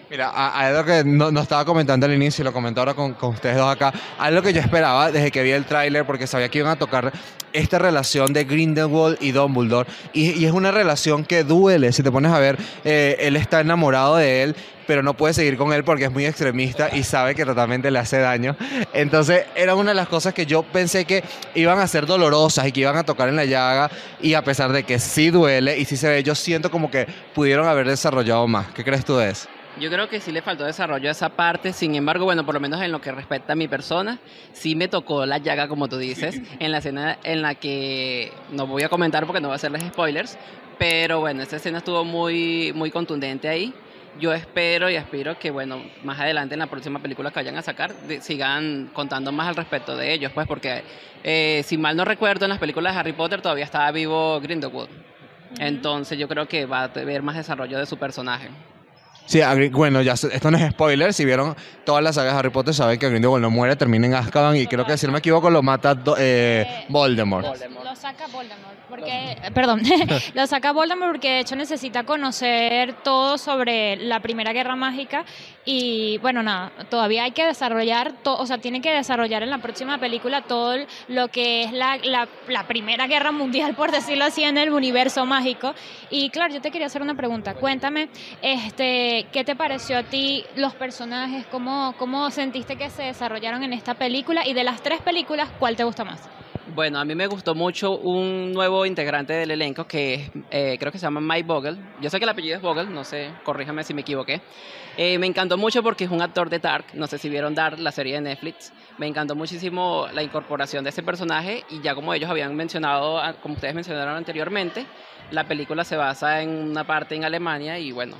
Mira, 0.08 0.30
algo 0.30 0.84
que 0.84 1.02
no, 1.04 1.40
estaba 1.40 1.64
comentando 1.64 2.06
al 2.06 2.14
inicio 2.14 2.44
lo 2.44 2.52
comento 2.52 2.80
ahora 2.80 2.94
con, 2.94 3.16
ustedes 3.20 3.56
dos 3.56 3.68
acá, 3.68 3.92
algo 4.18 4.40
que 4.40 4.52
yo 4.52 4.60
esperaba 4.60 5.10
desde 5.10 5.32
que 5.32 5.42
vi 5.42 5.50
el 5.50 5.64
tráiler 5.64 6.06
porque 6.06 6.28
sabía 6.28 6.48
que 6.48 6.58
iban 6.58 6.70
a 6.70 6.76
tocar 6.76 7.12
esta 7.52 7.80
relación 7.80 8.32
de 8.32 8.44
Grindelwald 8.44 9.18
y 9.20 9.32
Dumbledore 9.32 9.88
y, 10.12 10.30
y 10.30 10.46
es 10.46 10.52
una 10.52 10.70
relación 10.70 11.24
que 11.24 11.42
duele, 11.42 11.90
si 11.90 12.04
te 12.04 12.12
pones 12.12 12.30
a 12.30 12.38
ver, 12.38 12.56
eh, 12.84 13.16
él 13.18 13.34
está 13.34 13.60
enamorado 13.60 14.16
de 14.16 14.44
él 14.44 14.56
pero 14.86 15.02
no 15.02 15.14
puede 15.14 15.34
seguir 15.34 15.56
con 15.56 15.72
él 15.72 15.82
porque 15.82 16.04
es 16.04 16.12
muy 16.12 16.24
extremista 16.24 16.94
y 16.94 17.02
sabe 17.02 17.34
que 17.34 17.44
totalmente 17.44 17.90
le 17.90 17.98
hace 17.98 18.18
daño. 18.18 18.56
Entonces 18.92 19.44
era 19.56 19.74
una 19.74 19.90
de 19.90 19.96
las 19.96 20.06
cosas 20.06 20.32
que 20.32 20.46
yo 20.46 20.62
pensé 20.62 21.04
que 21.04 21.24
iban 21.56 21.80
a 21.80 21.88
ser 21.88 22.06
dolorosas 22.06 22.68
y 22.68 22.70
que 22.70 22.82
iban 22.82 22.96
a 22.96 23.02
tocar 23.02 23.28
en 23.28 23.34
la 23.34 23.44
llaga 23.44 23.90
y 24.22 24.34
a 24.34 24.44
pesar 24.44 24.72
de 24.72 24.84
que 24.84 25.00
sí 25.00 25.30
duele 25.30 25.76
y 25.76 25.84
sí 25.84 25.96
se 25.96 26.08
ve, 26.08 26.22
yo 26.22 26.36
siento 26.36 26.70
como 26.70 26.88
que 26.88 27.08
pudieron 27.34 27.66
haber 27.66 27.88
desarrollado 27.88 28.46
más. 28.46 28.68
¿Qué 28.68 28.84
crees 28.84 29.04
tú 29.04 29.16
de 29.16 29.30
eso? 29.30 29.48
Yo 29.78 29.90
creo 29.90 30.08
que 30.08 30.20
sí 30.20 30.32
le 30.32 30.40
faltó 30.42 30.64
desarrollo 30.64 31.08
a 31.08 31.12
esa 31.12 31.28
parte, 31.28 31.72
sin 31.72 31.94
embargo, 31.94 32.24
bueno, 32.24 32.46
por 32.46 32.54
lo 32.54 32.60
menos 32.60 32.80
en 32.80 32.92
lo 32.92 33.00
que 33.00 33.12
respecta 33.12 33.52
a 33.52 33.56
mi 33.56 33.68
persona, 33.68 34.18
sí 34.52 34.74
me 34.74 34.88
tocó 34.88 35.26
la 35.26 35.38
llaga, 35.38 35.68
como 35.68 35.88
tú 35.88 35.98
dices, 35.98 36.40
en 36.58 36.72
la 36.72 36.78
escena 36.78 37.18
en 37.24 37.42
la 37.42 37.54
que, 37.54 38.32
no 38.50 38.66
voy 38.66 38.84
a 38.84 38.88
comentar 38.88 39.26
porque 39.26 39.40
no 39.40 39.48
voy 39.48 39.54
a 39.54 39.56
hacerles 39.56 39.82
spoilers, 39.82 40.38
pero 40.78 41.20
bueno, 41.20 41.42
esa 41.42 41.56
escena 41.56 41.78
estuvo 41.78 42.04
muy, 42.04 42.72
muy 42.74 42.90
contundente 42.90 43.48
ahí 43.48 43.74
yo 44.20 44.32
espero 44.32 44.90
y 44.90 44.96
aspiro 44.96 45.38
que, 45.38 45.50
bueno, 45.50 45.82
más 46.02 46.18
adelante 46.20 46.54
en 46.54 46.60
la 46.60 46.66
próxima 46.66 47.00
película 47.00 47.30
que 47.30 47.40
vayan 47.40 47.56
a 47.56 47.62
sacar, 47.62 47.92
sigan 48.20 48.90
contando 48.92 49.32
más 49.32 49.48
al 49.48 49.56
respecto 49.56 49.96
de 49.96 50.12
ellos, 50.12 50.32
pues 50.32 50.46
porque, 50.46 50.82
eh, 51.22 51.62
si 51.64 51.76
mal 51.76 51.96
no 51.96 52.04
recuerdo, 52.04 52.46
en 52.46 52.50
las 52.50 52.58
películas 52.58 52.94
de 52.94 53.00
Harry 53.00 53.12
Potter 53.12 53.42
todavía 53.42 53.64
estaba 53.64 53.90
vivo 53.90 54.40
Grindelwald. 54.40 54.90
Entonces 55.58 56.18
yo 56.18 56.28
creo 56.28 56.46
que 56.48 56.66
va 56.66 56.80
a 56.80 56.84
haber 56.84 57.22
más 57.22 57.36
desarrollo 57.36 57.78
de 57.78 57.86
su 57.86 57.98
personaje. 57.98 58.48
Sí, 59.26 59.40
bueno, 59.72 60.02
ya 60.02 60.12
esto 60.12 60.50
no 60.50 60.56
es 60.56 60.70
spoiler. 60.70 61.12
Si 61.12 61.24
vieron 61.24 61.54
todas 61.84 62.02
las 62.02 62.14
sagas 62.14 62.32
de 62.32 62.38
Harry 62.38 62.50
Potter, 62.50 62.72
saben 62.72 62.98
que 62.98 63.08
Grindelwald 63.08 63.42
no 63.42 63.50
muere, 63.50 63.76
termina 63.76 64.06
en 64.06 64.14
Azkaban 64.14 64.56
y 64.56 64.66
creo 64.66 64.86
que, 64.86 64.96
si 64.96 65.06
no 65.06 65.12
me 65.12 65.18
equivoco, 65.18 65.50
lo 65.50 65.62
mata 65.62 65.92
eh, 66.18 66.64
eh, 66.66 66.84
Voldemort. 66.88 67.46
Lo, 67.46 67.96
saca 67.96 68.26
Voldemort. 68.28 68.76
Porque, 68.88 69.36
perdón, 69.52 69.82
lo 70.34 70.46
saca 70.46 70.72
Voldemort 70.72 71.12
porque 71.12 71.30
de 71.30 71.40
hecho 71.40 71.56
necesita 71.56 72.04
conocer 72.04 72.94
todo 73.02 73.36
sobre 73.36 73.96
la 73.96 74.20
Primera 74.20 74.52
Guerra 74.52 74.76
Mágica 74.76 75.24
y 75.64 76.18
bueno, 76.18 76.44
nada, 76.44 76.70
todavía 76.88 77.24
hay 77.24 77.32
que 77.32 77.44
desarrollar, 77.44 78.14
o 78.24 78.46
sea, 78.46 78.58
tiene 78.58 78.80
que 78.80 78.92
desarrollar 78.92 79.42
en 79.42 79.50
la 79.50 79.58
próxima 79.58 79.98
película 79.98 80.42
todo 80.42 80.76
lo 81.08 81.28
que 81.28 81.64
es 81.64 81.72
la, 81.72 81.96
la, 82.04 82.28
la, 82.46 82.68
Primera 82.68 83.08
Guerra 83.08 83.32
Mundial, 83.32 83.74
por 83.74 83.90
decirlo 83.90 84.24
así, 84.24 84.44
en 84.44 84.58
el 84.58 84.70
universo 84.70 85.26
mágico. 85.26 85.74
Y 86.08 86.30
claro, 86.30 86.54
yo 86.54 86.60
te 86.60 86.70
quería 86.70 86.86
hacer 86.86 87.02
una 87.02 87.16
pregunta. 87.16 87.54
Cuéntame, 87.54 88.08
este, 88.42 89.15
¿qué 89.24 89.44
te 89.44 89.56
pareció 89.56 89.98
a 89.98 90.02
ti 90.02 90.44
los 90.56 90.74
personajes? 90.74 91.46
¿Cómo, 91.46 91.94
cómo 91.98 92.30
sentiste 92.30 92.76
que 92.76 92.90
se 92.90 93.04
desarrollaron 93.04 93.62
en 93.62 93.72
esta 93.72 93.94
película? 93.94 94.46
Y 94.46 94.52
de 94.52 94.64
las 94.64 94.82
tres 94.82 95.00
películas, 95.00 95.48
¿cuál 95.58 95.76
te 95.76 95.84
gusta 95.84 96.04
más? 96.04 96.28
Bueno, 96.74 96.98
a 96.98 97.04
mí 97.04 97.14
me 97.14 97.26
gustó 97.28 97.54
mucho 97.54 97.96
un 97.96 98.52
nuevo 98.52 98.84
integrante 98.84 99.32
del 99.32 99.52
elenco 99.52 99.86
que 99.86 100.30
eh, 100.50 100.76
creo 100.78 100.90
que 100.90 100.98
se 100.98 101.06
llama 101.06 101.20
Mike 101.20 101.46
Vogel. 101.46 101.78
Yo 102.00 102.10
sé 102.10 102.18
que 102.18 102.24
el 102.24 102.28
apellido 102.28 102.56
es 102.56 102.62
Vogel, 102.62 102.92
no 102.92 103.04
sé, 103.04 103.30
corríjame 103.44 103.84
si 103.84 103.94
me 103.94 104.00
equivoqué. 104.00 104.42
Eh, 104.96 105.16
me 105.18 105.26
encantó 105.26 105.56
mucho 105.56 105.82
porque 105.82 106.04
es 106.04 106.10
un 106.10 106.20
actor 106.20 106.50
de 106.50 106.58
Dark, 106.58 106.86
no 106.94 107.06
sé 107.06 107.18
si 107.18 107.28
vieron 107.28 107.54
Dark, 107.54 107.78
la 107.78 107.92
serie 107.92 108.14
de 108.14 108.20
Netflix. 108.20 108.72
Me 108.98 109.06
encantó 109.06 109.36
muchísimo 109.36 110.08
la 110.12 110.22
incorporación 110.22 110.82
de 110.82 110.90
ese 110.90 111.02
personaje 111.02 111.64
y 111.70 111.80
ya 111.80 111.94
como 111.94 112.12
ellos 112.12 112.28
habían 112.28 112.54
mencionado, 112.56 113.22
como 113.42 113.54
ustedes 113.54 113.74
mencionaron 113.74 114.16
anteriormente, 114.16 114.86
la 115.30 115.44
película 115.44 115.84
se 115.84 115.96
basa 115.96 116.42
en 116.42 116.50
una 116.50 116.84
parte 116.84 117.14
en 117.14 117.24
Alemania 117.24 117.78
y 117.78 117.92
bueno, 117.92 118.16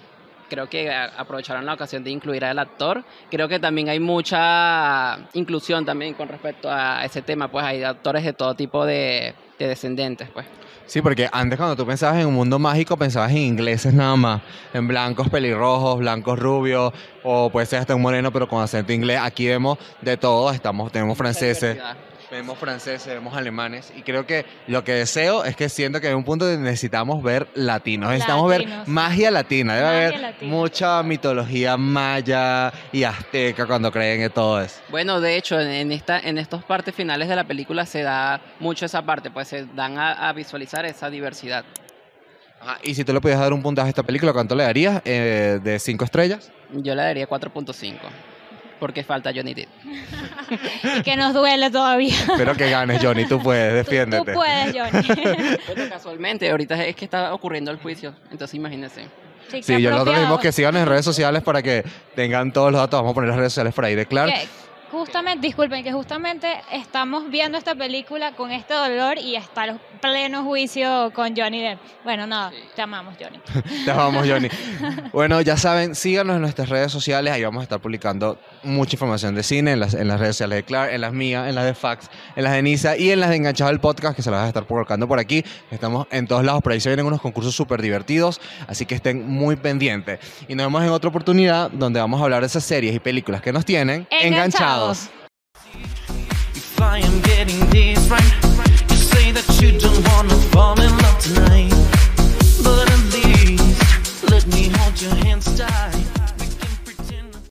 creo 0.48 0.68
que 0.68 0.92
aprovecharon 0.92 1.66
la 1.66 1.74
ocasión 1.74 2.04
de 2.04 2.11
incluir 2.11 2.44
al 2.44 2.59
actor. 2.59 3.04
Creo 3.30 3.48
que 3.48 3.59
también 3.59 3.88
hay 3.88 4.00
mucha 4.00 5.18
inclusión 5.35 5.85
también 5.85 6.14
con 6.14 6.28
respecto 6.28 6.70
a 6.70 7.04
ese 7.04 7.22
tema, 7.22 7.48
pues 7.50 7.64
hay 7.64 7.82
actores 7.82 8.24
de 8.24 8.32
todo 8.32 8.54
tipo 8.54 8.85
de, 8.85 9.35
descendentes, 9.59 10.28
pues. 10.30 10.46
Sí, 10.87 11.02
porque 11.02 11.28
antes 11.32 11.59
cuando 11.59 11.74
tú 11.74 11.85
pensabas 11.85 12.20
en 12.20 12.28
un 12.28 12.35
mundo 12.35 12.61
mágico 12.61 12.96
pensabas 12.96 13.32
en 13.32 13.38
ingleses 13.38 13.92
nada 13.92 14.14
más, 14.14 14.42
en 14.72 14.87
blancos 14.87 15.28
pelirrojos, 15.28 15.98
blancos 15.98 16.38
rubios, 16.38 16.92
o 17.24 17.50
puede 17.50 17.66
ser 17.66 17.80
hasta 17.80 17.96
un 17.96 18.02
moreno 18.02 18.32
pero 18.32 18.46
con 18.48 18.62
acento 18.62 18.92
inglés. 18.92 19.18
Aquí 19.20 19.48
vemos 19.48 19.78
de 20.00 20.16
todo, 20.16 20.52
estamos, 20.52 20.92
tenemos 20.92 21.18
franceses, 21.18 21.78
Vemos 22.30 22.58
franceses, 22.58 23.06
vemos 23.06 23.36
alemanes 23.36 23.92
y 23.96 24.02
creo 24.02 24.26
que 24.26 24.44
lo 24.66 24.82
que 24.82 24.92
deseo 24.92 25.44
es 25.44 25.54
que 25.54 25.68
siento 25.68 26.00
que 26.00 26.08
hay 26.08 26.14
un 26.14 26.24
punto 26.24 26.44
donde 26.44 26.60
necesitamos 26.60 27.22
ver 27.22 27.46
latinos, 27.54 28.10
necesitamos 28.10 28.50
ver 28.50 28.66
magia 28.86 29.30
latina, 29.30 29.76
debe 29.76 29.86
haber 29.86 30.34
mucha 30.42 31.02
mitología 31.04 31.76
maya 31.76 32.72
y 32.90 33.04
azteca 33.04 33.66
cuando 33.66 33.92
creen 33.92 34.22
en 34.22 34.30
todo 34.30 34.60
eso. 34.60 34.80
Bueno, 34.88 35.20
de 35.20 35.36
hecho, 35.36 35.60
en, 35.60 35.92
esta, 35.92 36.18
en 36.18 36.38
estas 36.38 36.64
partes 36.64 36.94
finales 36.94 37.28
de 37.28 37.36
la 37.36 37.44
película 37.44 37.86
se 37.86 38.02
da 38.02 38.40
mucho 38.58 38.86
esa 38.86 39.02
parte, 39.02 39.30
pues 39.30 39.46
se 39.46 39.66
dan 39.66 39.96
a, 39.96 40.32
visualizar 40.32 40.84
esa 40.84 41.08
diversidad. 41.08 41.64
y 42.82 42.94
si 42.94 43.04
tú 43.04 43.12
le 43.12 43.20
pudieras 43.20 43.42
dar 43.42 43.52
un 43.52 43.62
puntaje 43.62 43.86
a 43.86 43.90
esta 43.90 44.02
película, 44.02 44.32
¿cuánto 44.32 44.56
le 44.56 44.64
darías? 44.64 45.00
Eh, 45.04 45.60
¿De 45.62 45.78
cinco 45.78 46.04
estrellas? 46.04 46.50
Yo 46.72 46.94
le 46.96 47.02
daría 47.02 47.28
4.5 47.28 47.98
porque 48.78 49.04
falta 49.04 49.32
Johnny 49.34 49.54
Depp. 49.54 49.68
y 50.98 51.02
que 51.04 51.16
nos 51.16 51.34
duele 51.34 51.70
todavía. 51.70 52.14
Espero 52.14 52.54
que 52.54 52.70
ganes, 52.70 53.02
Johnny, 53.02 53.26
tú 53.26 53.42
puedes, 53.42 53.74
defiéndete. 53.86 54.32
Tú, 54.32 54.38
puedes, 54.38 54.74
Johnny. 54.74 55.06
Bueno, 55.66 55.90
casualmente, 55.90 56.50
ahorita 56.50 56.84
es 56.84 56.96
que 56.96 57.04
está 57.04 57.34
ocurriendo 57.34 57.70
el 57.70 57.78
juicio, 57.78 58.14
entonces 58.30 58.54
imagínense. 58.54 59.06
Sí, 59.62 59.80
yo 59.80 59.90
nosotros 59.90 60.18
mismos 60.18 60.40
que 60.40 60.50
sigan 60.50 60.76
en 60.76 60.86
redes 60.86 61.04
sociales 61.04 61.42
para 61.42 61.62
que 61.62 61.84
tengan 62.14 62.52
todos 62.52 62.72
los 62.72 62.80
datos. 62.80 62.98
Vamos 62.98 63.12
a 63.12 63.14
poner 63.14 63.28
las 63.28 63.38
redes 63.38 63.52
sociales 63.52 63.72
por 63.74 63.84
ahí 63.84 63.94
de 63.94 64.06
Clark. 64.06 64.32
Justamente, 64.90 65.44
disculpen, 65.46 65.83
que 65.83 65.92
justamente 65.92 66.46
estamos 66.70 67.29
viendo 67.29 67.59
esta 67.59 67.75
película 67.75 68.33
con 68.33 68.53
este 68.53 68.72
dolor 68.72 69.18
y 69.18 69.35
está 69.35 69.64
el 69.64 69.81
pleno 70.01 70.44
juicio 70.44 71.11
con 71.12 71.37
Johnny 71.37 71.61
Depp. 71.61 71.81
Bueno, 72.05 72.27
nada, 72.27 72.53
te 72.75 72.83
amamos, 72.83 73.16
Johnny. 73.20 73.40
te 73.85 73.90
amamos, 73.90 74.29
Johnny. 74.29 74.49
bueno, 75.12 75.40
ya 75.40 75.57
saben, 75.57 75.96
síganos 75.96 76.37
en 76.37 76.42
nuestras 76.42 76.68
redes 76.68 76.92
sociales, 76.92 77.33
ahí 77.33 77.42
vamos 77.42 77.61
a 77.61 77.62
estar 77.64 77.81
publicando 77.81 78.38
mucha 78.62 78.94
información 78.94 79.35
de 79.35 79.42
cine 79.42 79.72
en 79.72 79.81
las, 79.81 79.94
en 79.94 80.07
las 80.07 80.20
redes 80.20 80.37
sociales 80.37 80.59
de 80.59 80.62
Clark, 80.62 80.92
en 80.92 81.01
las 81.01 81.12
mías, 81.12 81.49
en 81.49 81.57
las 81.57 81.64
de 81.64 81.75
Fax, 81.75 82.09
en 82.37 82.44
las 82.44 82.53
de 82.53 82.62
Nisa 82.62 82.96
y 82.96 83.11
en 83.11 83.18
las 83.18 83.31
de 83.31 83.37
Enganchado 83.37 83.70
el 83.70 83.81
Podcast, 83.81 84.14
que 84.14 84.22
se 84.22 84.31
las 84.31 84.38
vas 84.38 84.44
a 84.46 84.49
estar 84.49 84.66
colocando 84.66 85.09
por 85.09 85.18
aquí. 85.18 85.44
Estamos 85.72 86.07
en 86.12 86.29
todos 86.29 86.44
lados, 86.44 86.62
por 86.62 86.72
ahí 86.72 86.81
se 86.81 86.90
vienen 86.90 87.07
unos 87.07 87.20
concursos 87.20 87.55
súper 87.55 87.83
divertidos, 87.83 88.40
así 88.68 88.87
que 88.87 88.94
estén 88.94 89.29
muy 89.29 89.57
pendientes. 89.57 90.20
Y 90.46 90.55
nos 90.55 90.66
vemos 90.66 90.85
en 90.85 90.90
otra 90.90 91.11
oportunidad 91.11 91.70
donde 91.72 91.99
vamos 91.99 92.20
a 92.20 92.25
hablar 92.25 92.42
de 92.42 92.46
esas 92.46 92.62
series 92.62 92.94
y 92.94 93.01
películas 93.01 93.42
que 93.42 93.53
nos 93.53 93.64
tienen 93.64 94.07
enganchados. 94.11 94.75
house. 94.76 95.08
If 96.54 96.80
I 96.80 96.98
am 96.98 97.16
getting 97.22 97.60
this 97.70 98.00
right, 98.10 98.32
you 98.90 98.96
say 99.12 99.32
that 99.32 99.48
you 99.60 99.70
don't 99.84 100.02
wanna 100.10 100.36
fall 100.52 100.78
in 100.86 100.92
love 101.04 101.18
tonight. 101.28 101.72
But 102.64 102.84
at 102.94 103.02
least, 103.16 104.30
let 104.32 104.44
me 104.54 104.62
hold 104.76 105.00
your 105.00 105.14
hands 105.24 105.46
tight. 105.58 105.95